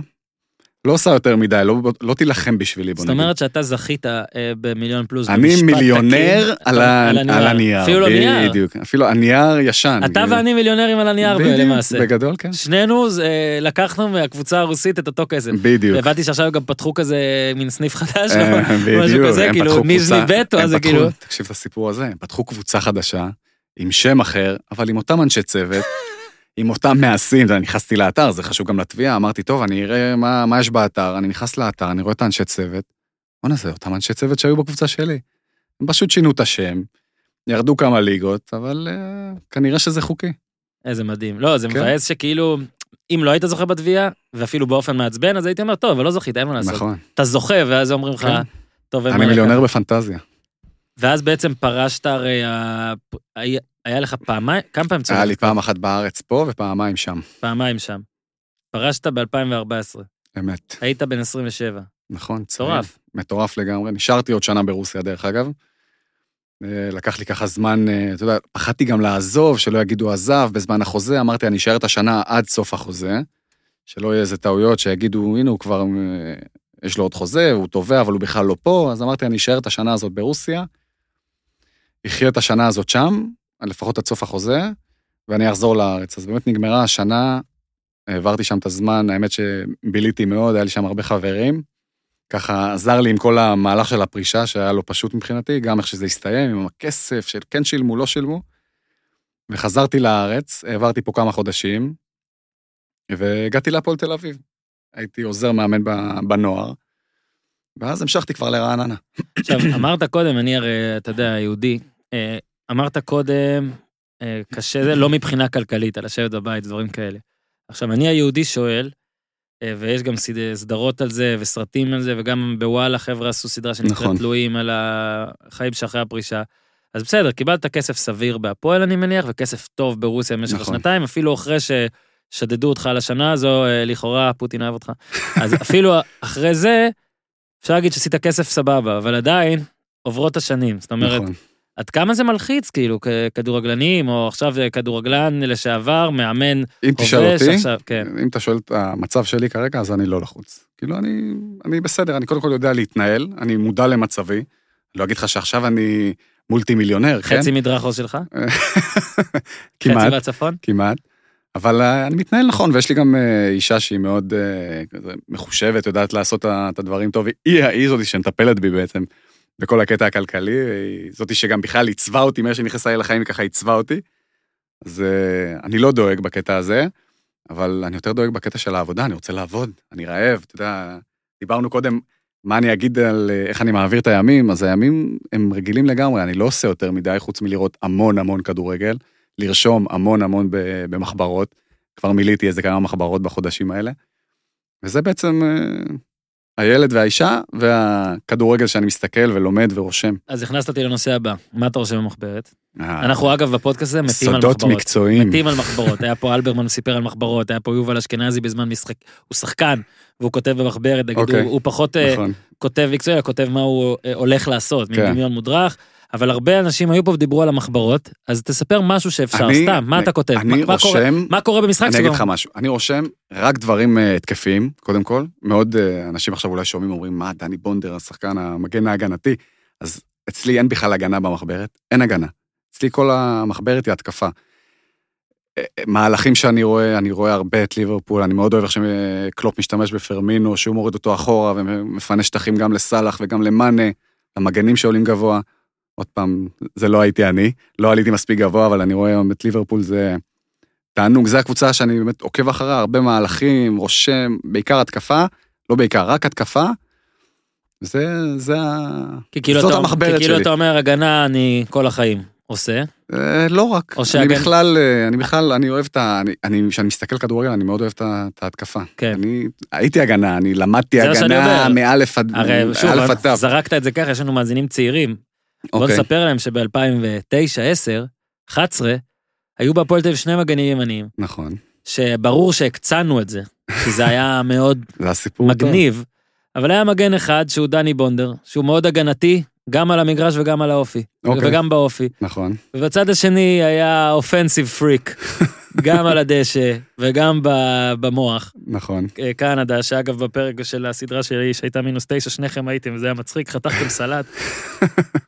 [0.86, 3.20] לא עושה יותר מדי, לא, לא תילחם בשבילי, בוא זאת נגיד.
[3.20, 4.22] אומרת שאתה זכית אה,
[4.60, 6.54] במיליון פלוס אני במשפט מיליונר תקין.
[6.64, 7.82] על ה- על הנייר.
[7.82, 8.48] אפילו לא נייר.
[8.50, 10.00] בדיוק, אפילו הנייר ישן.
[10.04, 12.00] אתה ואני מיליונרים על הנייר בדיוק, למעשה.
[12.00, 12.52] בגדול, כן.
[12.52, 13.28] שנינו זה,
[13.60, 15.50] לקחנו מהקבוצה הרוסית את אותו כסף.
[15.62, 15.96] בדיוק.
[15.96, 17.16] והבנתי שעכשיו גם פתחו כזה
[17.56, 21.08] מין סניף חדש, אה, משהו בדיוק, כזה, הם כאילו ניז'ני בטו, אז כאילו...
[21.18, 23.26] תקשיב את הסיפור הזה, הם פתחו קבוצה חדשה,
[23.78, 25.84] עם שם אחר, אבל עם אותם אנשי צוות,
[26.59, 30.47] עם אותם מעשים, יודע, נכנסתי לאתר, זה חשוב גם לתביעה, אמרתי, טוב, אני אראה מה,
[30.47, 32.85] מה יש באתר, אני נכנס לאתר, אני רואה את האנשי צוות,
[33.42, 35.18] בוא'נה, זה אותם אנשי צוות שהיו בקבוצה שלי.
[35.81, 36.83] הם פשוט שינו את השם,
[37.47, 40.33] ירדו כמה ליגות, אבל uh, כנראה שזה חוקי.
[40.85, 41.40] איזה מדהים.
[41.40, 41.75] לא, זה כן.
[41.75, 42.59] מבאס שכאילו,
[43.11, 46.37] אם לא היית זוכה בתביעה, ואפילו באופן מעצבן, אז הייתי אומר, טוב, אבל לא זכית,
[46.37, 46.75] אין מה לעשות.
[46.75, 46.97] נכון.
[47.14, 48.42] אתה זוכה, ואז אומרים לך, כן.
[48.88, 50.18] טוב, אין מה אני לקחת." מיליונר בפנטזיה.
[50.97, 52.42] ואז בעצם פרשת הרי,
[53.88, 55.37] היה- לך פעמיים, כמה פעמים היה לי?
[55.37, 58.01] פעם אחת בארץ פה ופעמיים שם, פעמיים שם.
[58.70, 60.01] פרשת ב-2014,
[60.38, 60.77] אמת.
[60.81, 61.81] היית בן 27.
[62.11, 62.68] נכון, צעיר.
[62.70, 62.98] מטורף.
[63.14, 63.92] מטורף לגמרי.
[63.92, 65.51] נשארתי עוד שנה ברוסיה, דרך אגב.
[66.64, 70.83] אה, לקח לי ככה זמן, אה, אתה יודע, פחדתי גם לעזוב, שלא יגידו עזב בזמן
[70.83, 73.20] החוזה, אמרתי, אני אשאר את השנה עד סוף החוזה,
[73.87, 76.35] שלא יהיה איזה טעויות שיגידו, הנה, הוא כבר, אה,
[76.83, 79.59] יש לו עוד חוזה, הוא תובע, אבל הוא בכלל לא פה, אז אמרתי, אני אשאר
[79.59, 80.64] את השנה הזאת ברוסיה,
[82.07, 83.24] אחיה את השנה הזאת שם,
[83.62, 84.61] לפחות עד סוף החוזה,
[85.29, 86.18] ואני אחזור לארץ.
[86.18, 87.40] אז באמת נגמרה השנה,
[88.07, 91.62] העברתי שם את הזמן, האמת שביליתי מאוד, היה לי שם הרבה חברים.
[92.31, 96.05] ככה עזר לי עם כל המהלך של הפרישה, שהיה לא פשוט מבחינתי, גם איך שזה
[96.05, 98.42] הסתיים, עם הכסף של כן שילמו, לא שילמו.
[99.51, 101.94] וחזרתי לארץ, העברתי פה כמה חודשים,
[103.12, 104.38] והגעתי להפועל תל אביב.
[104.94, 105.85] הייתי עוזר מאמן
[106.29, 106.73] בנוער,
[107.77, 108.94] ואז המשכתי כבר לרעננה.
[109.38, 111.79] עכשיו, אמרת קודם, אני הרי, אתה יודע, יהודי,
[112.12, 112.38] אה,
[112.70, 113.70] אמרת קודם,
[114.22, 117.18] אה, קשה זה, לא מבחינה כלכלית, על לשבת בבית, דברים כאלה.
[117.68, 118.90] עכשיו, אני היהודי שואל,
[119.62, 123.74] אה, ויש גם סד- סדרות על זה, וסרטים על זה, וגם בוואלה חבר'ה עשו סדרה
[123.74, 124.16] שנקראת נכון.
[124.16, 126.42] תלויים על החיים שאחרי הפרישה.
[126.94, 130.74] אז בסדר, קיבלת כסף סביר בהפועל, אני מניח, וכסף טוב ברוסיה במשך נכון.
[130.74, 134.92] השנתיים, אפילו אחרי ששדדו אותך לשנה הזו, אה, לכאורה פוטין אוהב אותך.
[135.42, 136.88] אז אפילו אחרי זה,
[137.62, 139.61] אפשר להגיד שעשית כסף סבבה, אבל עדיין
[140.02, 140.81] עוברות השנים.
[140.81, 141.35] זאת אומרת, נכון.
[141.78, 147.44] עד כמה זה מלחיץ, כאילו, ככדורגלנים, או עכשיו אה, כדורגלן לשעבר, מאמן, אם תשאל אותי,
[147.44, 148.06] שעכשיו- כן.
[148.22, 150.64] אם אתה שואל את המצב שלי כרגע, אז אני לא לחוץ.
[150.78, 151.32] כאילו, אני,
[151.64, 154.42] אני בסדר, אני קודם כל יודע להתנהל, אני מודע למצבי.
[154.94, 156.12] לא אגיד לך שעכשיו אני
[156.50, 157.38] מולטי מיליונר, כן?
[157.40, 158.18] חצי מדרכו שלך?
[159.80, 160.54] כמעט, חצי בצפון?
[160.62, 160.98] כמעט.
[161.54, 164.32] אבל אה, אני מתנהל נכון, ויש לי גם אה, אישה שהיא מאוד
[165.28, 167.26] מחושבת, יודעת לעשות את הדברים טוב.
[167.44, 169.04] היא, היא זאתי שמטפלת בי בעצם
[169.59, 170.53] בכל הקטע הכלכלי,
[171.11, 174.01] זאתי שגם בכלל עיצבה אותי, מאיך שנכנסה לי לחיים, היא ככה עיצבה אותי.
[174.85, 175.05] אז
[175.64, 176.87] אני לא דואג בקטע הזה,
[177.51, 180.99] אבל אני יותר דואג בקטע של העבודה, אני רוצה לעבוד, אני רעב, אתה יודע,
[181.40, 182.01] דיברנו קודם,
[182.44, 186.23] מה אני אגיד על אה, איך אני מעביר את הימים, אז הימים הם רגילים לגמרי,
[186.23, 188.97] אני לא עושה יותר מדי חוץ מלראות המון המון כדורגל,
[189.38, 190.49] לרשום המון המון
[190.90, 191.55] במחברות,
[191.97, 193.92] כבר מילאתי איזה כמה מחברות בחודשים האלה,
[194.85, 195.94] וזה בעצם אה,
[196.59, 200.14] הילד והאישה והכדורגל שאני מסתכל ולומד ורושם.
[200.29, 202.55] אז הכנסת אותי לנושא הבא, מה אתה רושם במחברת?
[202.81, 204.77] אה, אנחנו אגב בפודקאסט הזה מתים על סודות מחברות.
[204.77, 205.29] מקצועיים.
[205.29, 208.94] מתים על מחברות, היה פה אלברמן סיפר על מחברות, היה פה יובל אשכנזי בזמן משחק,
[209.29, 209.81] הוא שחקן,
[210.21, 211.42] והוא כותב במחברת, נגיד, אוקיי.
[211.42, 212.33] הוא, פחות אה, נכון.
[212.59, 215.07] כותב מקצועי, כותב מה הוא אה, הולך לעשות, כן.
[215.07, 215.77] מדמיון מודרך,
[216.14, 220.01] אבל הרבה אנשים היו פה ודיברו על המחברות, אז תספר משהו שאפשר, אני- סתם, מה
[220.01, 220.35] אתה כותב?
[220.35, 222.01] אני מה, מה קורה, רושם, מה קורה במשחק אני שלו?
[222.01, 225.25] אגיד לך משהו, אני רושם רק דברים אה, התקפיים, קודם כל.
[225.42, 229.35] מאוד, אה, אנשים עכשיו אולי שומעים, אומרים, מה, דני בונדר, השחקן המגן ההגנתי.
[229.81, 232.27] אז אצלי אין בכלל הגנה במחברת, אין הגנה.
[232.77, 234.29] אצלי כל המחברת היא התקפה.
[235.59, 239.92] אה, מהלכים שאני רואה, אני רואה הרבה את ליברפול, אני מאוד אוהב איך שקלופ משתמש
[239.92, 243.83] בפרמינו, שהוא מוריד אותו אחורה ומפנה שטחים גם לסאלח וגם למאנה,
[244.38, 245.40] למגנים שעולים גבוה.
[245.98, 249.44] עוד פעם, זה לא הייתי אני, לא עליתי מספיק גבוה, אבל אני רואה היום את
[249.44, 250.16] ליברפול זה
[250.94, 255.24] תענוג, זו הקבוצה שאני באמת עוקב אחריה, הרבה מהלכים, רושם, בעיקר התקפה,
[255.70, 256.64] לא בעיקר, רק התקפה.
[257.80, 258.06] זה,
[258.38, 258.56] זה
[259.42, 260.42] כאילו זאת אתה, המחברת כאילו שלי.
[260.42, 262.82] אתה אומר, הגנה אני כל החיים עושה,
[263.14, 266.20] אה, לא רק, אני בכלל, אה, אני בכלל, אני אוהב את ה...
[266.20, 268.80] אני- אני, כשאני מסתכל כדורגל, אני מאוד אוהב את ההתקפה.
[268.96, 269.12] כן.
[269.14, 271.68] אני הייתי הגנה, אני למדתי זה הגנה.
[271.68, 272.90] מאלף עד הרי שוב.
[273.34, 275.16] זרקת את זה ככה, יש לנו מאזינים צעירים,
[275.72, 278.04] בוא אוקיי, נספר להם שב-2009, 10,
[278.50, 278.96] 11,
[279.59, 281.54] היו בהפועל תל אביב שני מגנים ימניים, נכון,
[281.85, 283.42] שברור שהקצנו את זה,
[283.85, 284.85] כי זה היה מאוד.
[285.37, 285.46] טוב.
[285.46, 286.04] מגניב,
[286.57, 290.70] אבל היה מגן אחד שהוא דני בונדר, שהוא מאוד הגנתי, גם על המגרש וגם על
[290.70, 291.48] האופי, אוקיי.
[291.48, 292.09] וגם באופי.
[292.20, 295.16] נכון, ובצד השני היה אופנסיב פריק,
[295.87, 297.40] גם על הדשא וגם
[298.00, 298.52] במוח.
[298.66, 299.07] נכון.
[299.18, 303.48] אה, קנדה, שאגב בפרק של הסדרה שלי שהייתה מינוס תשע, שניכם הייתם, זה היה מצחיק,
[303.48, 304.26] חתכתם סלט.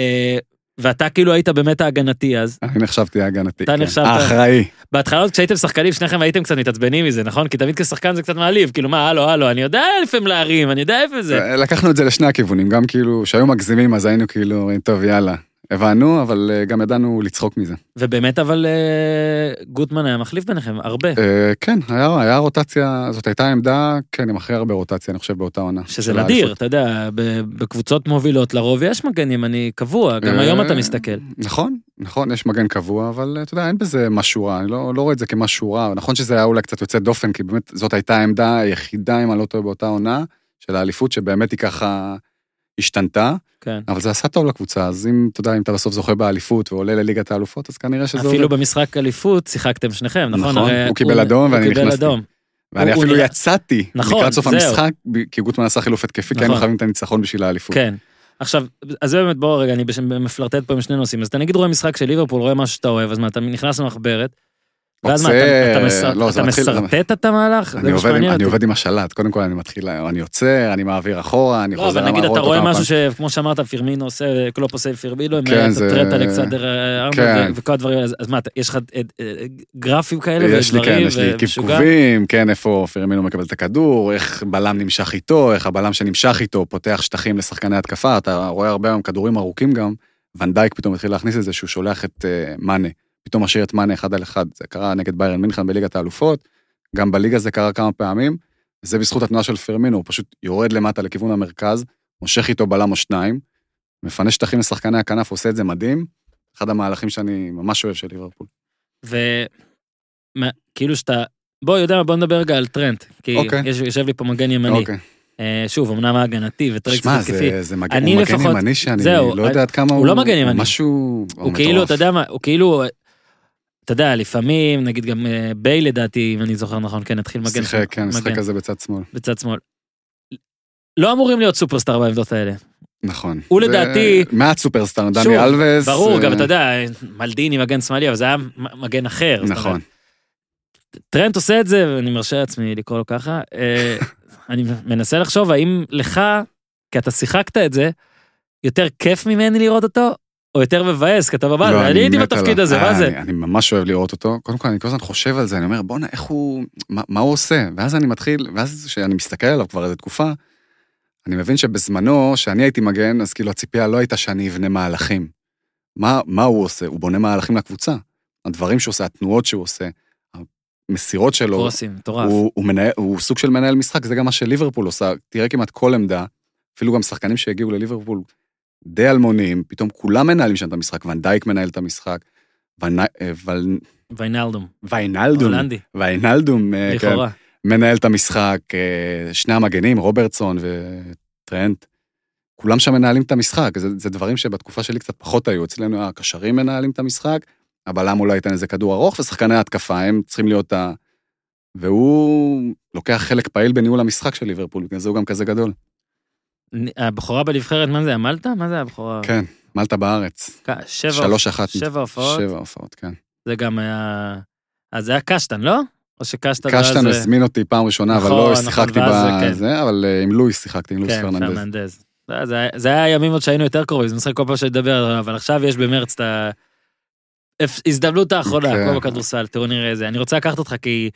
[0.00, 0.38] אה,
[0.78, 2.58] ואתה כאילו היית באמת ההגנתי אז.
[2.62, 3.64] אני נחשבתי הגנתי.
[3.64, 3.82] אתה כן.
[3.82, 4.64] נחשבת- האחראי.
[4.92, 7.48] בהתחלה עוד כשהייתם שחקנים שניכם הייתם קצת מתעצבנים מזה, נכון?
[7.48, 10.80] כי תמיד כשחקן זה קצת מעליב, כאילו מה, הלו, הלו, אני יודע לפעמים להרים, אני
[10.80, 11.40] יודע איפה זה.
[11.56, 15.34] לקחנו את זה לשני הכיוונים, גם כאילו, שהיו מגזימים, אז היינו כאילו, טוב, יאללה.
[15.70, 17.74] הבנו, אבל אה, גם ידענו לצחוק מזה.
[17.98, 21.08] ובאמת אבל אה, גוטמן היה מחליף ביניכם, הרבה.
[21.08, 25.38] אה, כן, היה, היה רוטציה, זאת הייתה עמדה, כן, עם הכי הרבה רוטציה, אני חושב,
[25.38, 25.82] באותה עונה.
[25.86, 26.52] שזה נדיר.
[26.52, 27.08] אתה יודע,
[27.48, 31.16] בקבוצות מובילות לרוב יש מגן ימני קבוע, גם היום אתה מסתכל.
[31.38, 35.02] נכון, נכון, יש מגן קבוע, אבל אתה יודע, אין בזה משהו רע, אני לא, לא
[35.02, 35.92] רואה את זה כמשהו רע.
[35.96, 39.38] נכון שזה היה אולי קצת יוצא דופן, כי באמת זאת הייתה העמדה היחידה, אם אני
[39.40, 40.24] לא טועה, באותה עונה,
[40.60, 42.16] של האליפות, שבאמת היא ככה
[42.78, 43.80] השתנתה, כן.
[43.88, 46.94] אבל זה עשה טוב לקבוצה, אז אם, אתה יודע, אם אתה בסוף זוכה באליפות ועולה
[46.94, 48.56] לליגת האלופות, אז כנראה שזה אפילו עובד.
[48.56, 50.40] במשחק אליפות שיחקתם שניכם, נכון?
[50.40, 52.04] נכון, הרי הוא קיבל אדום ואני הוא קיבל נכנסתי.
[52.04, 52.22] אדום.
[52.72, 54.54] ואני הוא- אפילו הוא- יצאתי נכון, לקראת סוף זהו.
[54.54, 54.90] המשחק,
[55.30, 56.58] כי גוטמן עשה חילוף התקפי, כי היינו נכון.
[56.60, 57.74] חייבים את הניצחון בשביל האליפות.
[57.74, 57.94] כן.
[58.38, 58.66] עכשיו,
[59.02, 59.84] אז זה באמת, בוא רגע, אני
[60.20, 61.22] מפלרטט פה עם שני נושאים.
[61.22, 63.80] אז אתה נגיד רואה משחק של ליברפול, רואה משהו שאתה אוהב, אז מה, אתה נכנס
[63.80, 64.30] למחברת,
[65.04, 67.76] ואז מה, אתה- לא, מסרטט את המהלך?
[67.76, 67.92] אני
[68.44, 72.00] עובד, עם, השלט, קודם כל אני מתחיל, אני עוצר, אני מעביר אחורה, אני לא, חוזר
[72.00, 72.84] אבל נגיד למערות אתה רואה משהו.
[72.84, 76.64] שכמו שאמרת, פירמינו עושה, קלופ עושה פירמינו, זה- הטרט אלכסנדר
[77.12, 77.52] כן.
[77.54, 79.34] וכל הדברים האלה, אז- מה, יש לך אה, אה,
[79.76, 81.32] גרפים כאלה יש לי, כן, ודברים, יש לי?
[81.64, 86.66] קבקובים, כן, איפה פרמינו מקבל את הכדור, איך בלם נמשך איתו, איך הבלם שנמשך איתו
[86.68, 89.92] פותח שטחים לשחקני התקפה, אתה רואה הרבה היום כדורים ארוכים גם,
[90.34, 92.88] ונדייק פתאום התחיל להכניס את זה, שהוא שולח את אה, מאנה,
[93.24, 96.48] פתאום משאיר את מאנה אחד על אחד, זה קרה נגד ביירן מינכן בליגת האלופות,
[96.96, 98.36] גם בליגה זה קרה כמה פעמים,
[98.82, 101.84] זה בזכות התנועה של פרמינו, הוא פשוט יורד למטה לכיוון המרכז,
[102.22, 103.40] מושך איתו בלם או שניים,
[104.02, 106.04] מפנה שטחים לשחקני הכנף, עושה את זה מדהים,
[106.56, 108.46] אחד המהלכים שאני ממש אוהב של ליברפול.
[109.06, 111.22] וכאילו שאתה,
[111.64, 113.62] בוא, יודע מה, בוא נדבר רגע על טרנט, כי אוקיי.
[113.66, 114.78] יש- יושב לי פה מגן ימני.
[114.78, 114.98] אוקיי.
[115.40, 117.32] אה, שוב, אמנם ההגנתי וטרק שמע, התקפי.
[117.50, 119.98] זה, זה מגן, אני הוא מגן לפחות- ימני שאני זהו, לא יודע עד כמה הוא
[119.98, 120.06] הוא...
[120.06, 120.60] לא מגן ימני.
[120.60, 121.26] משהו...
[121.36, 122.82] הוא כאילו, אתה יודע מה, הוא כאילו,
[123.90, 127.50] אתה יודע, לפעמים, נגיד גם אה, בייל לדעתי, אם אני זוכר נכון, כן, התחיל מגן.
[127.50, 129.02] שיחק, כן, מגן שיחק כזה בצד שמאל.
[129.12, 129.58] בצד שמאל.
[130.96, 132.52] לא אמורים להיות סופרסטאר בעמדות האלה.
[133.02, 133.40] נכון.
[133.48, 135.88] הוא לדעתי- מעט סופרסטאר, דני אלווס.
[135.88, 139.06] ברור, אה, גם אתה יודע, גם אתה יודע, מלדיני מגן שמאלי, אבל זה היה מגן
[139.06, 139.42] אחר.
[139.48, 139.80] נכון.
[141.10, 143.40] טרנט עושה את זה, ואני מרשה לעצמי לקרוא לו ככה.
[143.54, 143.96] אה,
[144.50, 146.20] אני מנסה לחשוב האם לך,
[146.92, 147.90] כי אתה שיחקת את זה,
[148.64, 150.14] יותר כיף ממני לראות אותו,
[150.54, 152.60] או יותר מבאס, כי אתה בבית, לא, אני הייתי בתפקיד.
[152.60, 153.08] הזה, אה, מה זה?
[153.08, 154.38] אני, ממש אוהב לראות אותו.
[154.42, 157.20] קודם כל, אני כל הזמן חושב על זה, אני אומר, בואנה, איך הוא, מה, מה
[157.20, 157.68] הוא עושה?
[157.76, 160.32] ואז אני מתחיל, ואז כשאני מסתכל עליו כבר איזה תקופה,
[161.26, 165.28] אני מבין שבזמנו, שאני הייתי מגן, אז כאילו הציפייה לא הייתה שאני אבנה מהלכים.
[165.96, 166.86] מה, מה הוא עושה?
[166.86, 167.96] הוא בונה מהלכים לקבוצה.
[168.44, 169.88] הדברים שהוא עושה, התנועות שהוא עושה,
[170.90, 172.30] המסירות שלו, קרוסים, מטורף.
[172.30, 175.12] הוא, הוא, מנהל, הוא סוג של מנהל משחק, זה גם מה שליברפול עושה.
[175.28, 176.24] תראה כמעט כל עמדה,
[176.76, 178.20] אפילו גם שחקנים שהגיעו לליברפול
[178.86, 182.18] די אלמונים, פתאום כולם מנהלים שם את המשחק, ונדייק מנהל את המשחק,
[182.82, 183.32] אה,
[184.10, 187.30] ויינלדום, ויינלדום, הולנדי, ויינלדום, אה, כן, לכאורה.
[187.64, 191.84] מנהל את המשחק, אה, שני המגנים, רוברטסון וטרנט,
[192.56, 196.56] כולם שם מנהלים את המשחק, זה, זה דברים שבתקופה שלי קצת פחות היו, אצלנו הקשרים
[196.56, 197.46] מנהלים את המשחק,
[197.86, 200.92] הבלם אולי ייתן איזה כדור ארוך, ושחקני ההתקפה הם צריכים להיות ה...
[201.74, 202.62] והוא
[202.94, 205.72] לוקח חלק פעיל בניהול המשחק של ליברפול, בגלל זה הוא גם כזה גדול.
[206.96, 208.54] הבכורה בנבחרת, מה זה, מלטה?
[208.56, 209.20] מה זה הבכורה?
[209.22, 209.44] כן,
[209.74, 210.62] מלטה בארץ.
[210.86, 211.68] שבע שלוש אחת.
[211.68, 212.40] שבע הופעות.
[212.40, 213.12] שבע הופעות, כן.
[213.48, 214.36] זה גם היה...
[214.92, 215.80] אז זה היה קשטן, לא?
[216.20, 216.70] או שקשטן...
[216.70, 219.50] קשטן ואז- הזמין אותי פעם ראשונה, אבל נכון, לא נכון, שיחקתי ואז, כן.
[219.50, 222.04] בזה, אבל אה, עם לואיס שיחקתי, עם לואיס כן, פרננדז.
[222.30, 224.94] זה- זה היה- זה היה ימים עוד שהיינו יותר קרובים, זה משחק כל פעם שנדבר
[225.04, 226.50] עליו, אבל עכשיו יש במרץ את ה...
[227.62, 228.86] הפ- הזדמנות האחרונה, כן.
[228.90, 230.08] כמו בכדורסל, תראו נראה איזה.
[230.08, 231.10] אני רוצה לקחת אותך כי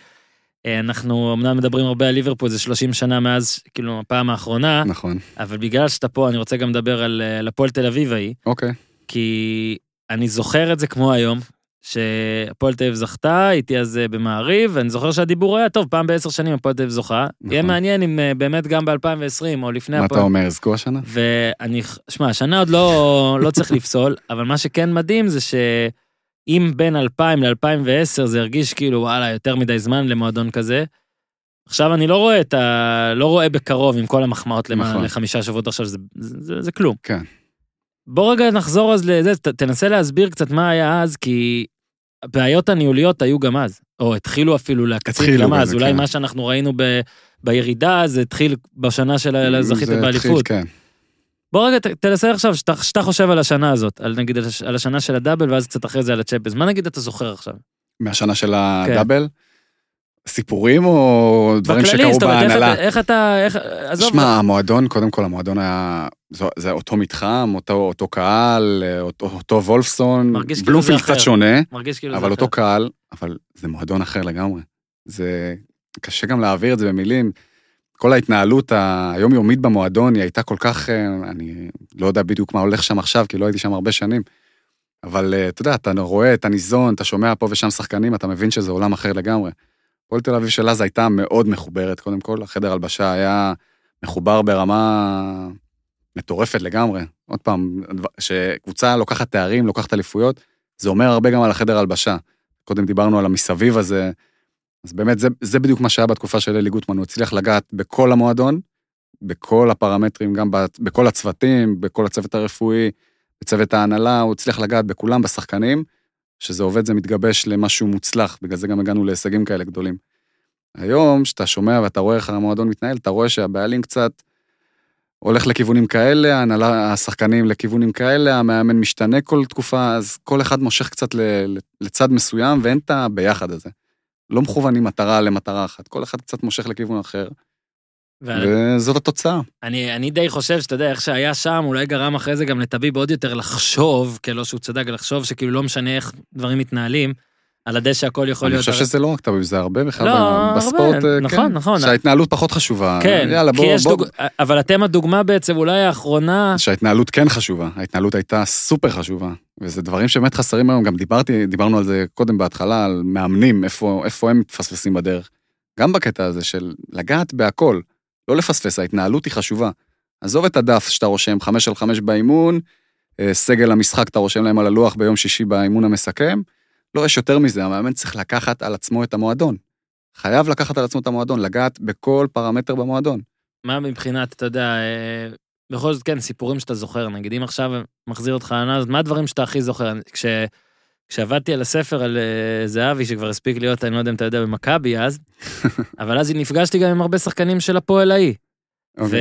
[0.67, 5.57] אנחנו אמנם מדברים הרבה על ליברפול, זה 30 שנה מאז, כאילו, הפעם האחרונה, נכון, אבל
[5.57, 8.73] בגלל שאתה פה, אני רוצה גם לדבר על אה, על הפועל תל אביב ההיא, אוקיי.
[9.09, 9.77] כי
[10.11, 11.39] אני זוכר את זה כמו היום,
[11.83, 16.31] שהפועל תל אביב זכתה, הייתי אז אה, במעריב, ואני זוכר שהדיבור היה טוב, פעם בעשר
[16.31, 17.27] שנים הפועל תל אביב זוכה.
[17.45, 17.67] יהיה נכון.
[17.67, 20.23] מעניין אם אה, באמת גם ב-2020 או לפני מה אתה הפועל.
[20.23, 21.01] אומר, יזכו השנה?
[21.05, 25.41] ואני, שמע, השנה עוד לא, לא צריך לפסול, אבל מה שכן מדהים זה
[26.49, 30.85] שאם בין 2000 ל-2010 זה הרגיש כאילו, וואלה, יותר מדי זמן למועדון כזה,
[31.67, 33.13] עכשיו אני לא רואה את ה...
[33.17, 35.05] לא רואה בקרוב עם כל המחמאות נכון.
[35.05, 36.97] לחמישה שבועות עכשיו, זה, זה, זה, זה כלום.
[37.03, 37.23] כן.
[38.07, 41.67] בוא רגע נחזור אז לזה, ת, תנסה להסביר קצת מה היה אז, כי
[42.23, 45.97] הבעיות הניהוליות היו גם אז, או התחילו אפילו להקצין התחילו גם אז, אולי כן.
[45.97, 47.01] מה שאנחנו ראינו ב,
[47.45, 50.49] בירידה, זה התחיל בשנה של זכית זה התחיל, באליפות.
[50.49, 50.65] כן.
[51.55, 54.63] בוא רגע ת- תנסה עכשיו, שאתה, שאתה חושב על השנה הזאת, על נגיד על הש-
[54.63, 57.55] על השנה של הדאבל, ואז קצת אחרי זה על הצ'מפיונס, מה נגיד אתה זוכר עכשיו?
[58.01, 58.47] מהשנה של
[58.87, 58.93] כן.
[58.93, 59.29] הדאבל?
[60.29, 62.73] סיפורים או דברים בכללי, שקרו בהנהלה?
[62.73, 63.57] אתה- איך אתה, איך,
[63.89, 69.27] עזוב, שמע, המועדון, קודם כל המועדון היה, זו- זה אותו מתחם, אותו, אותו קהל, אותו,
[69.27, 71.01] אותו וולפסון, כאילו בלומפילד.
[71.01, 71.61] קצת שונה,
[72.01, 72.51] כאילו אבל אותו אחר.
[72.51, 74.63] קהל, אבל זה מועדון אחר לגמרי.
[75.05, 75.55] זה
[76.01, 77.33] קשה גם להעביר את זה במילים.
[77.99, 78.73] כל ההתנהלות
[79.15, 83.27] היומיומית במועדון היא הייתה כל כך, אה, אני לא יודע בדיוק מה הולך שם עכשיו,
[83.29, 84.23] כי לא הייתי שם הרבה שנים.
[85.05, 88.51] אבל אה, אתה יודע, אתה רואה, אתה ניזון, אתה שומע פה ושם שחקנים, אתה מבין
[88.51, 89.51] שזה עולם אחר לגמרי.
[90.07, 93.53] הפועל תל אביב של אז הייתה מאוד מחוברת, קודם כל, החדר הלבשה היה
[94.03, 95.49] מחובר ברמה
[96.17, 97.03] מטורפת לגמרי.
[97.27, 97.83] עוד פעם,
[98.19, 100.41] שקבוצה לוקחת תארים, לוקחת אליפויות,
[100.79, 102.17] זה אומר הרבה גם על החדר הלבשה.
[102.65, 104.11] קודם דיברנו על המסביב הזה,
[104.85, 108.13] אז באמת זה, זה בדיוק מה שהיה בתקופה של אלי גוטמן, הוא הצליח לגעת בכל
[108.13, 108.61] המועדון,
[109.23, 112.91] בכל הפרמטרים, גם בכל הצוותים, בכל הצוות הרפואי,
[113.41, 115.85] בצוות ההנהלה, הוא הצליח לגעת בכולם, בשחקנים,
[116.39, 119.97] שזה עובד, זה מתגבש למשהו מוצלח, בגלל זה גם הגענו להישגים כאלה גדולים.
[120.75, 124.23] היום, כשאתה שומע ואתה רואה איך המועדון מתנהל, אתה רואה שהבעלים קצת
[125.19, 130.89] הולך לכיוונים כאלה, ההנהלה, השחקנים לכיוונים כאלה, המאמן משתנה כל תקופה, אז כל אחד מושך
[130.89, 131.09] קצת
[131.81, 133.71] לצד מסוים, ואין את הביחד הזה.
[134.31, 137.29] לא מכוונים מטרה למטרה אחת, כל אחד קצת מושך לכיוון אחר,
[138.23, 139.41] ו- וזאת התוצאה.
[139.63, 142.97] אני, אני די חושב שאתה יודע, איך שהיה שם, אולי גרם אחרי זה גם לטביב
[142.97, 147.15] עוד יותר לחשוב, לא שהוא צדק, לחשוב שכאילו לא משנה איך דברים מתנהלים,
[147.65, 148.65] על הדשא הכל יכול אני להיות...
[148.65, 151.81] חושב שזה לא רק טוב, זה הרבה בכלל לא, הרבה, בספורט, אה, נכון, כן, נכון.
[151.81, 152.99] שההתנהלות פחות חשובה.
[153.03, 154.07] כן, יאללה, בוא, בוא.
[154.39, 160.09] אבל אתם הדוגמה בעצם, אולי האחרונה, שההתנהלות כן חשובה, ההתנהלות הייתה סופר חשובה, וזה דברים
[160.09, 164.41] שבאמת חסרים היום, גם דיברתי, דיברנו על זה קודם בהתחלה, על מאמנים, איפה, איפה הם
[164.41, 165.31] מתפספסים בדרך.
[165.81, 167.81] גם בקטע הזה של לגעת בהכל,
[168.29, 169.71] לא לפספס, ההתנהלות היא חשובה.
[170.21, 172.61] עזוב את הדף שאתה רושם חמש על חמש באימון,
[173.21, 176.41] אה, סגל המשחק אתה רושם להם על הלוח ביום שישי באימון המסכם,
[176.95, 179.57] לא, יש יותר מזה, המאמן צריך לקחת על עצמו את המועדון.
[180.17, 183.21] חייב לקחת על עצמו את המועדון, לגעת בכל פרמטר במועדון.
[183.67, 185.29] מה מבחינת, אתה יודע, אה,
[185.73, 187.71] בכל זאת, כן, סיפורים שאתה זוכר, נגיד, אם עכשיו
[188.07, 189.93] מחזיר אותך לעונה, אז מה הדברים שאתה הכי זוכר?
[190.13, 190.27] כש...
[191.09, 194.43] כשעבדתי על הספר על אה, זהבי, שכבר הספיק להיות, אני לא יודע אם אתה יודע,
[194.43, 195.19] במכבי אז,
[196.01, 198.35] אבל אז נפגשתי גם עם הרבה שחקנים של הפועל ההיא.
[198.99, 199.19] אוקיי.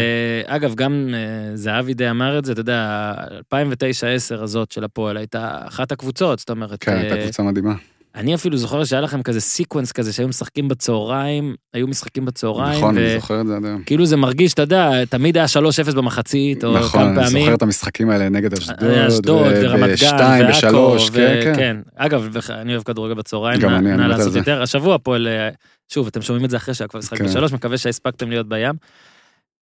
[0.50, 3.14] ואגב, גם אה, זהבי די אמר את זה, אתה יודע,
[3.54, 7.74] 2009-10 הזאת של הפועל הייתה אחת הקבוצות, זאת אומרת, כן, הייתה אה, קבוצה מדהימה.
[8.16, 12.98] אני אפילו זוכר שהיה לכם כזה sequence כזה שהיו משחקים בצהריים, היו משחקים בצהריים, נכון,
[12.98, 13.84] אני זוכר את זה עד היום.
[13.84, 15.46] כאילו זה מרגיש, אתה יודע, תמיד היה
[15.92, 17.44] 3-0 במחצית, או נכון, כמה אני פעמים.
[17.44, 21.54] זוכר את המשחקים האלה נגד אשדוד, אשדוד ו- ורמת גן ועכו, ושלוש, ו- כן, כן.
[21.56, 21.78] כן.
[21.96, 24.36] אגב, אני אוהב כדורגל בצהריים, גם אני, אני נא לעשות.
[24.36, 24.62] יותר.
[24.62, 25.50] השבוע הפועל, אה,
[25.94, 27.26] שוב, אתם שומעים את זה אחרי שהיה כבר משחק כן.
[27.26, 28.74] בשלוש, מקווה שהספקתם להיות בים.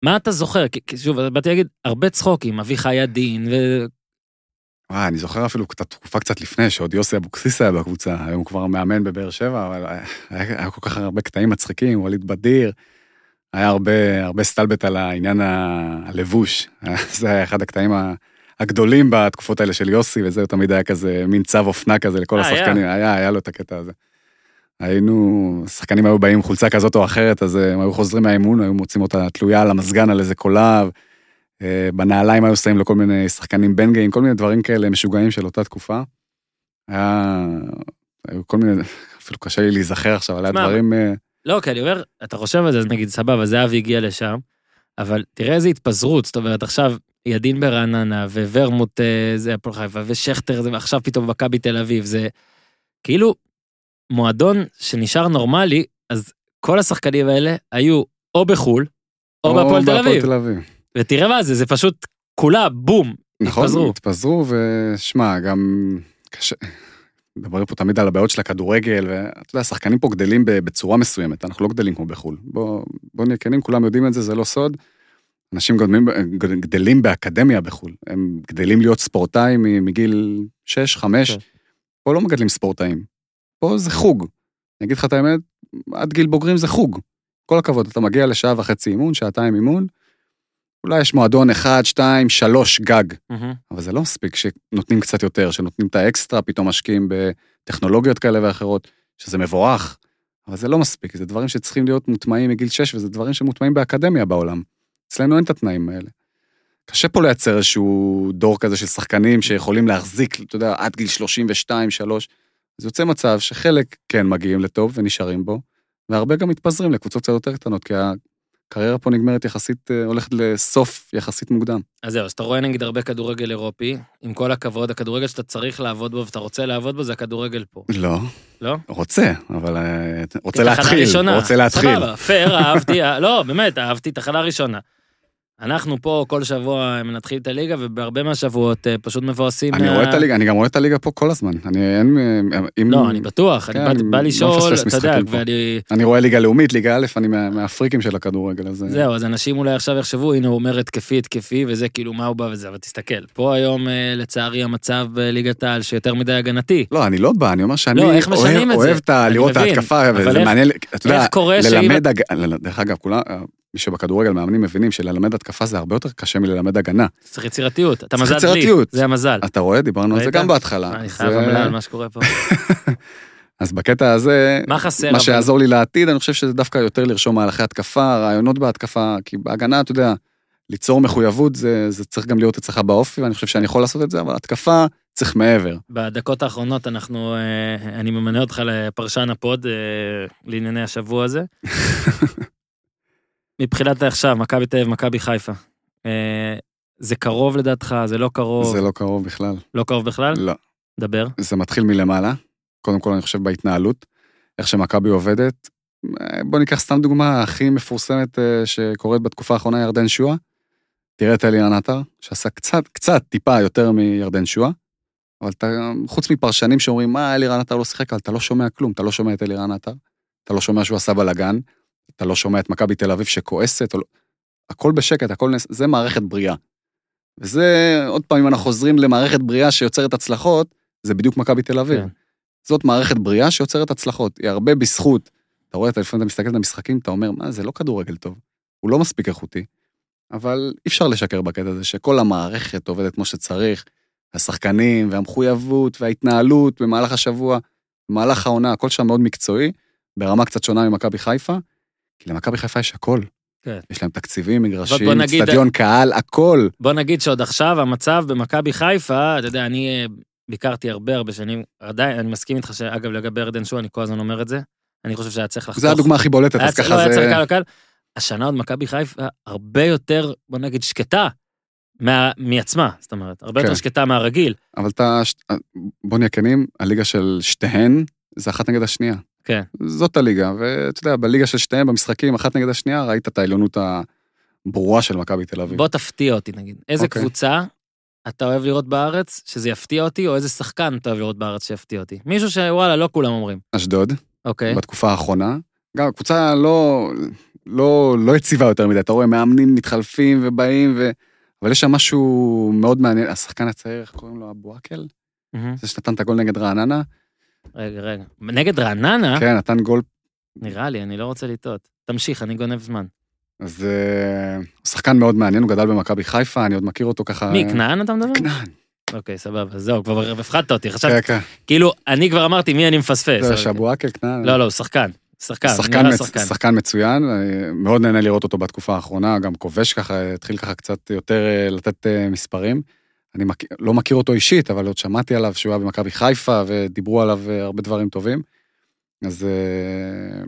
[0.03, 0.68] מה אתה זוכר?
[0.68, 3.84] כי- שוב, באתי להגיד, הרבה צחוקים, אביחי עדין, ו...
[4.92, 8.47] וואי, אני זוכר אפילו קצת תקופה קצת לפני, שעוד יוסי אבוקסיס היה בקבוצה, היום הוא
[8.47, 12.72] כבר מאמן בבאר שבע, אבל היה, היה כל כך הרבה קטעים מצחיקים, ווליד בדיר,
[13.53, 16.68] היה הרבה, הרבה סטלבט על העניין הלבוש.
[17.20, 17.90] זה היה אחד הקטעים
[18.61, 22.47] הגדולים בתקופות האלה של יוסי, וזה תמיד היה כזה מין צו אופנה כזה לכל אה,
[22.47, 22.55] היה?
[22.55, 23.92] השחקנים, היה, היה לו את הקטע הזה.
[24.81, 28.61] היינו, שחקנים היו באים עם חולצה כזאת או אחרת, אז אה, הם היו חוזרים מהאימון,
[28.61, 30.91] היו מוצאים אותה תלויה על המזגן על איזה קולב.
[31.62, 35.31] אה, בנעליים היו שמים לו כל מיני שחקנים בן גאים, כל מיני דברים כאלה משוגעים
[35.31, 36.03] של אותה תקופה.
[36.89, 37.37] היה,
[38.29, 38.83] היו כל מיני,
[39.22, 41.12] אפילו קשה לי להיזכר עכשיו, היה דברים, אה,
[41.45, 44.37] לא, כי אני אומר, אתה חושב על זה, אז נגיד, סבבה, זהבי הגיע לשם,
[44.99, 46.95] אבל תראה איזה התפזרות, זאת אומרת, עכשיו
[47.27, 49.01] ידין ברעננה, וורמוט
[49.37, 52.29] זה הפועל חיפה, ושכטר זה, ועכשיו פתאום מכבי תל אביב, זה
[53.03, 53.35] כאילו
[54.11, 58.03] מועדון שנשאר נורמלי, אז כל השחקנים האלה היו
[58.35, 58.87] או בחו"ל,
[59.45, 60.57] או בהפועל תל אביב.
[60.99, 63.91] ותראה מה זה, זה פשוט כולה בום, נכון, התפזרו.
[63.91, 65.91] התפזרו, ושמע, גם
[66.31, 66.57] קשה,
[67.39, 71.65] מדברים פה תמיד על הבעיות של הכדורגל, ואתה יודע, השחקנים פה גדלים בצורה מסוימת, אנחנו
[71.65, 72.37] לא גדלים כמו בחו"ל.
[72.43, 72.85] בוא,
[73.15, 74.77] בוא נהיה כנים, כולם יודעים את זה, זה לא סוד.
[75.55, 76.07] אנשים גדלים,
[76.61, 81.39] גדלים באקדמיה בחו"ל, הם גדלים להיות ספורטאים מגיל 6, 5, כן.
[82.05, 83.16] פה לא מגדלים ספורטאים,
[83.59, 84.27] פה זה חוג.
[84.81, 85.41] אני אגיד לך את האמת,
[85.93, 87.01] עד גיל בוגרים זה חוג.
[87.47, 89.87] כל הכבוד, אתה מגיע לשעה וחצי אימון, שעתיים אימון,
[90.85, 93.55] אולי יש מועדון אחד, שתיים, שלוש גג, מהמם.
[93.71, 98.91] אבל זה לא מספיק שנותנים קצת יותר, שנותנים את האקסטרה, פתאום משקיעים בטכנולוגיות כאלה ואחרות,
[99.19, 99.99] שזה מבורך,
[100.49, 104.25] אבל זה לא מספיק, זה דברים שצריכים להיות מוטמעים מגיל 6, וזה דברים שמוטמעים באקדמיה
[104.25, 104.63] בעולם.
[105.09, 106.09] אצלנו אין את התנאים האלה.
[106.85, 111.91] קשה פה לייצר איזשהו דור כזה של שחקנים שיכולים להחזיק, אתה יודע, עד גיל 32,
[111.91, 112.29] 3.
[112.81, 115.61] אז יוצא מצב שחלק כן מגיעים לטוב ונשארים בו,
[116.09, 121.11] והרבה גם מתפזרים לקבוצות קצת יותר קטנות, כי הקריירה פה נגמרת יחסית, אה, הולכת לסוף
[121.12, 121.81] יחסית מוקדם.
[122.03, 125.81] אז זהו, אז אתה רואה נגיד הרבה כדורגל אירופי, עם כל הכבוד, הכדורגל שאתה צריך
[125.81, 128.18] לעבוד בו ואתה רוצה לעבוד בו זה הכדורגל פה, לא,
[128.61, 128.77] לא?
[128.89, 131.18] רוצה, אבל אה, רוצה להתחיל.
[131.35, 131.97] רוצה להתחיל.
[131.97, 134.79] סבבה, פייר, אהבתי, אה, לא, באמת, אהבתי תחנה ראשונה.
[135.63, 139.75] אנחנו פה כל שבוע מנתחים את הליגה, ובהרבה מהשבועות אה, פשוט מבואסים.
[139.75, 141.51] אני מה- רואה את הליגה, אני גם רואה את הליגה פה כל הזמן.
[141.67, 142.19] אני אין...
[142.53, 142.91] אה, אם...
[142.91, 145.19] לא, אני בטוח, אני כן, אני בא לא לשאול, אתה יודע.
[145.29, 145.81] ואני...
[145.91, 148.83] אני רואה ליגה לאומית, ליגה א', אני מה- מהפריקים של הכדורגל, אז...
[148.83, 152.27] אה, זהו, אז אנשים אולי עכשיו יחשבו, הנה הוא אומר התקפי, התקפי, וזה כאילו מה
[152.27, 156.87] הוא בא וזה, אבל תסתכל, פה היום אה, לצערי המצב בליגת העל שיותר מדי הגנתי.
[156.93, 158.07] לא, אני לא בא, אני אומר שאני לא,
[158.75, 161.27] אוהב, את לראות את ההתקפה, וזה מעניין, אתה יודע.
[161.71, 162.09] ללמד,
[162.63, 162.97] דרך אגב,
[163.79, 167.07] שבכדורגל מאמנים מבינים שללמד התקפה זה הרבה יותר קשה מללמד הגנה.
[167.20, 168.89] צריך יצירתיות, אתה מזל יצירתיות.
[168.93, 169.41] זה המזל.
[169.45, 170.31] אתה רואה, דיברנו על זה?
[170.31, 170.93] גם בהתחלה.
[170.93, 172.20] אני חייב עמלה על מה שקורה פה.
[173.61, 175.12] אז בקטע הזה, מה חסר?
[175.12, 175.20] מה?
[175.20, 179.81] שיעזור לי לעתיד, אני חושב שזה דווקא יותר לרשום מהלכי התקפה, רעיונות בהתקפה, כי בהגנה,
[179.81, 180.14] אתה יודע,
[180.70, 184.11] ליצור מחויבות זה, זה צריך גם להיות אצלך באופי, ואני חושב שאני יכול לעשות את
[184.11, 185.77] זה, אבל התקפה צריך מעבר.
[185.91, 189.72] בדקות האחרונות אנחנו, אה, אני ממנה אותך לפרשן הפוד אה,
[190.45, 191.45] לענייני השבוע הזה.
[193.63, 195.53] מבחינת עכשיו, מכבי תל אביב, מכבי חיפה.
[196.07, 196.59] אה,
[196.99, 199.57] זה קרוב לדעתך, זה לא קרוב, זה לא קרוב בכלל.
[199.75, 200.35] לא קרוב בכלל?
[200.39, 200.55] לא.
[201.01, 201.27] דבר.
[201.41, 202.35] זה מתחיל מלמעלה,
[202.81, 204.07] קודם כל אני חושב בהתנהלות,
[204.59, 205.69] איך שמכבי עובדת.
[206.21, 210.35] אה, בוא ניקח סתם דוגמה הכי מפורסמת אה, שקורית בתקופה האחרונה, ירדן שואה.
[211.17, 214.71] תראה את אלירן עטר, שעשה קצת, קצת, טיפה יותר מירדן שואה,
[215.43, 218.93] אבל אתה, חוץ מפרשנים שאומרים, מה, אלירן עטר לא שיחק, אבל אתה לא שומע כלום,
[218.93, 219.93] אתה לא שומע את אלירן עטר,
[220.45, 221.59] אתה לא שומע שהוא עשה בלאגן,
[222.17, 224.05] אתה לא שומע את מכבי תל אביב שכועסת, או לא...
[224.71, 225.67] הכל בשקט, הכל נס...
[225.71, 226.55] זה מערכת בריאה.
[227.41, 232.01] וזה, עוד פעם, אם אנחנו חוזרים למערכת בריאה שיוצרת הצלחות, זה בדיוק מכבי תל אביב.
[232.01, 232.09] כן.
[232.63, 235.31] זאת מערכת בריאה שיוצרת הצלחות, היא הרבה בזכות.
[235.69, 238.35] אתה רואה, אתה לפעמים אתה מסתכל על המשחקים, אתה אומר, מה, זה לא כדורגל טוב,
[238.81, 239.65] הוא לא מספיק איכותי.
[240.33, 243.85] אבל אי אפשר לשקר בקטע הזה, שכל המערכת עובדת כמו שצריך,
[244.35, 247.59] השחקנים והמחויבות וההתנהלות במהלך השבוע,
[248.09, 249.73] במהלך העונה, הכל שם מאוד מקצועי,
[250.17, 251.57] ברמה קצת שונה ממכבי חיפה,
[252.19, 253.21] כי למכבי חיפה יש הכל.
[253.62, 253.79] כן.
[253.91, 256.69] יש להם תקציבים, מגרשים, אצטדיון קהל, הכל.
[256.81, 260.07] בוא נגיד שעוד עכשיו המצב במכבי חיפה, אתה יודע, אני אה,
[260.51, 264.19] ביקרתי הרבה הרבה שנים, עדיין, אני מסכים איתך שאגב, לגבי ירדן שואה, אני כל הזמן
[264.19, 264.61] אומר את זה.
[265.05, 265.83] אני חושב שהיה צריך לחתוך.
[265.83, 267.33] זה הדוגמה הכי בולטת, אז ככה לא, היה צריך זה...
[267.35, 267.62] קל וקל.
[268.17, 271.29] השנה עוד מכבי חיפה הרבה יותר, בוא נגיד, שקטה
[272.01, 273.67] מה, מעצמה, זאת אומרת, הרבה כן.
[273.67, 274.55] יותר שקטה מהרגיל.
[274.77, 275.35] אבל אתה, ש-
[276.05, 278.05] בוא נהיה כנים, הליגה של שתיהן
[278.37, 279.14] זה אחת נגד השנייה.
[279.47, 279.62] כן.
[279.86, 283.76] זאת הליגה, ואתה יודע, בליגה של שתיהן, במשחקים אחת נגד השנייה, ראית את העליונות
[284.66, 285.78] הברורה של מכבי תל אביב.
[285.78, 286.76] בוא תפתיע אותי נגיד.
[286.88, 287.22] איזה אוקיי.
[287.22, 287.64] קבוצה
[288.28, 292.01] אתה אוהב לראות בארץ שזה יפתיע אותי, או איזה שחקן אתה אוהב לראות בארץ שיפתיע
[292.01, 292.18] אותי?
[292.26, 293.59] מישהו שוואלה, לא כולם אומרים.
[293.72, 294.12] אשדוד,
[294.44, 294.74] אוקיי.
[294.74, 295.59] בתקופה האחרונה.
[295.97, 297.11] גם קבוצה לא,
[297.66, 301.11] לא, לא יציבה יותר מדי, אתה רואה מאמנים מתחלפים ובאים, ו...
[301.62, 304.51] אבל יש שם משהו מאוד מעניין, השחקן הצעיר, איך קוראים לו?
[304.51, 305.07] אבו עקל?
[305.53, 305.76] מהמם.
[305.76, 307.03] זה שנתן את הגול נגד רעננה?
[307.75, 308.25] רגע, רגע.
[308.41, 310.03] נגד רעננה, כן, נתן גול,
[310.57, 311.89] נראה לי, אני לא רוצה לטעות.
[312.05, 313.05] תמשיך, אני גונב זמן.
[313.61, 317.51] אז אה, הוא שחקן מאוד מעניין, הוא גדל במכבי חיפה, אני עוד מכיר אותו ככה...
[317.51, 318.35] מי, כנען אתה מדבר?
[318.35, 318.67] כנען.
[319.12, 321.39] אוקיי, סבבה, זהו, כבר הפחדת אותי, כן, חשבתי, כן.
[321.67, 323.45] כאילו, אני כבר אמרתי מי אני מפספס.
[323.45, 324.45] זה עקל, כנען.
[324.45, 325.11] לא, לא, הוא שחקן.
[325.43, 326.19] שחקן, שחקן, מצ...
[326.19, 326.41] שחקן.
[326.41, 327.23] שחקן מצוין,
[327.75, 332.07] מאוד נהנה לראות אותו בתקופה האחרונה, גם כובש ככה, התחיל ככה קצת יותר אה, לתת
[332.07, 332.83] אה, מספרים.
[333.37, 333.57] אני מכ...
[333.80, 337.62] לא מכיר אותו אישית, אבל עוד שמעתי עליו שהוא היה במכבי חיפה, ודיברו עליו אה,
[337.62, 338.43] הרבה דברים טובים.
[339.26, 340.45] אז אה,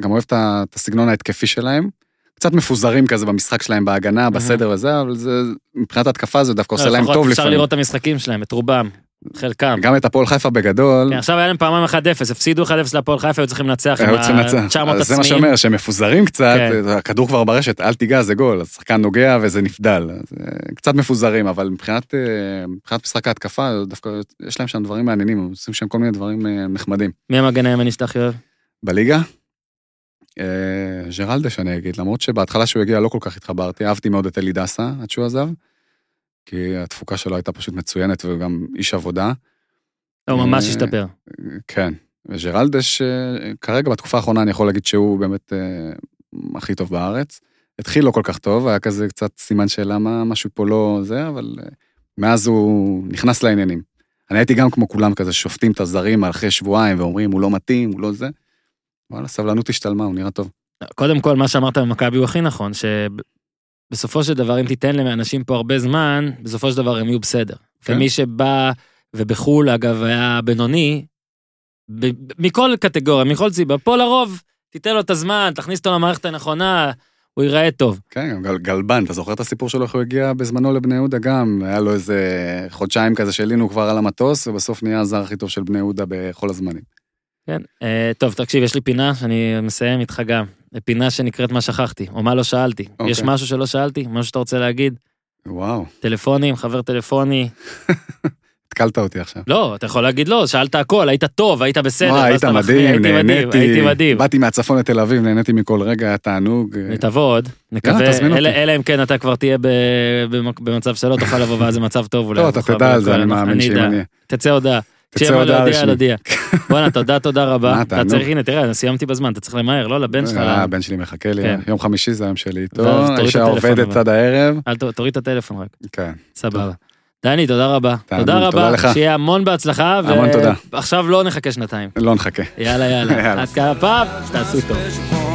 [0.00, 1.88] גם אוהב את הסגנון ההתקפי שלהם.
[2.34, 5.42] קצת מפוזרים כזה במשחק שלהם בהגנה, בסדר וזה, אבל זה,
[5.74, 7.52] מבחינת התקפה זה דווקא עושה לא, להם לפחות טוב אפשר לפעמים.
[7.52, 8.88] לראות את המשחקים שלהם, את רובם,
[9.36, 9.78] חלקם.
[9.82, 13.42] גם את הפועל חיפה בגדול, כן, עכשיו היה להם פעמיים 1-0, הפסידו 1-0 להפועל חיפה,
[13.42, 14.76] היו צריכים לנצח עם היו צריכים לנצח.
[14.76, 15.22] ה-900 אז זה מה עצמיים.
[15.22, 16.88] שאומר, שהם מפוזרים קצת, כן.
[16.88, 20.10] הכדור כבר ברשת, אל תיגע, זה גול, אז שחקן נוגע וזה נבדל.
[20.10, 24.10] אז, אה, קצת מפוזרים, אבל מבחינת אה, מבחינת משחק ההתקפה, דווקא
[24.46, 27.10] יש להם שם דברים מעניינים, הם עושים שם כל מיני דברים אה, נחמדים.
[27.30, 28.34] מי המגן הימני שאתה הכי אוהב?
[28.82, 29.20] בליגה,
[31.18, 34.52] ג'רלדש אני אגיד, למרות שבהתחלה שהוא הגיע לא כל כך התחברתי, אהבתי מאוד את אלי
[34.52, 35.48] דסה עד שהוא עזב,
[36.50, 39.32] כי התפוקה שלו הייתה פשוט מצוינת וגם איש עבודה.
[40.30, 41.06] הוא ממש אה, השתפר.
[41.68, 41.94] כן,
[42.26, 45.58] וג'רלדש, אה, כרגע בתקופה האחרונה אני יכול להגיד שהוא באמת אה,
[46.54, 47.40] הכי טוב בארץ.
[47.78, 51.28] התחיל לא כל כך טוב, היה כזה קצת סימן שאלה מה משהו פה לא זה,
[51.28, 51.54] אבל
[52.18, 53.82] מאז הוא נכנס לעניינים.
[54.30, 57.92] אני הייתי גם כמו כולם כזה, שופטים את הזרים אחרי שבועיים ואומרים, הוא לא מתאים,
[57.92, 58.28] הוא לא זה.
[59.10, 60.50] וואלה, סבלנות השתלמה, הוא נראה טוב.
[60.94, 62.72] קודם כל, מה שאמרת במכבי הוא הכי נכון,
[63.90, 67.54] שבסופו של דבר, אם תיתן לאנשים פה הרבה זמן, בסופו של דבר הם יהיו בסדר.
[67.84, 67.92] כן.
[67.92, 68.72] ומי שבא,
[69.16, 71.06] ובחו"ל, אגב, היה בינוני,
[72.00, 76.92] ב- מכל קטגוריה, מכל סיבה, פה לרוב, תיתן לו את הזמן, תכניס אותו למערכת הנכונה,
[77.34, 78.00] הוא ייראה טוב.
[78.10, 81.18] כן, גם גל, גלבן, אתה זוכר את הסיפור שלו, איך הוא הגיע בזמנו לבני יהודה
[81.18, 81.62] גם?
[81.64, 82.20] היה לו איזה
[82.70, 86.50] חודשיים כזה שעלינו כבר על המטוס, ובסוף נהיה הזר הכי טוב של בני יהודה בכל
[86.50, 86.82] הזמנים.
[87.46, 87.62] כן.
[87.82, 90.44] אה, טוב, תקשיב, יש לי פינה שאני מסיים איתך גם.
[90.84, 92.84] פינה שנקראת מה שכחתי, או מה לא שאלתי.
[92.92, 93.10] אוקיי.
[93.10, 94.06] יש משהו שלא שאלתי?
[94.10, 94.94] משהו שאתה רוצה להגיד?
[95.46, 97.48] וואו, טלפונים, חבר טלפוני.
[98.72, 99.42] התקלת אותי עכשיו.
[99.46, 102.10] לא, אתה יכול להגיד לא, שאלת הכל, היית טוב, היית בסדר.
[102.10, 103.58] וואי, היית מדהים, נהניתי.
[103.58, 104.18] הייתי מדהים.
[104.18, 106.76] באתי מהצפון לתל אביב, נהניתי מכל רגע, היה תענוג.
[107.00, 109.58] תבוא עוד, נקווה, אלא- אם כן אתה כבר תהיה
[110.60, 112.34] במצב שלא תוכל לבוא ואז זה מצב טוב.
[112.34, 113.76] לא, אתה תדע על זה, אני מאמין שאם.
[113.76, 114.00] אני...
[114.26, 114.80] תצא הודעה.
[115.10, 115.98] תצא הודעה רשמית.
[116.70, 117.82] בואנה, תודה, תודה רבה.
[117.82, 118.02] אתה.
[118.04, 120.36] צריך, הנה, תראה, סיימתי בזמן, אתה צריך למהר, לא לבן שלך.
[120.36, 121.60] אה, הבן שלי מחכה לי, כן.
[121.66, 123.96] יום חמישי זה היום שלי איתו, האישה הטלפון, עובדת.
[123.96, 124.56] עד הערב.
[124.94, 125.68] תוריד את הטלפון רק.
[125.92, 126.12] כן.
[126.34, 126.70] סבבה.
[127.24, 127.94] דני, תודה רבה.
[128.18, 128.92] תודה רבה.
[128.92, 129.98] שיהיה המון בהצלחה.
[129.98, 130.52] המון תודה.
[130.72, 131.90] ועכשיו לא נחכה שנתיים.
[131.96, 132.42] לא נחכה.
[132.58, 133.32] יאללה, יאללה.
[133.42, 135.29] עד כאן הפעם, תעשו טוב.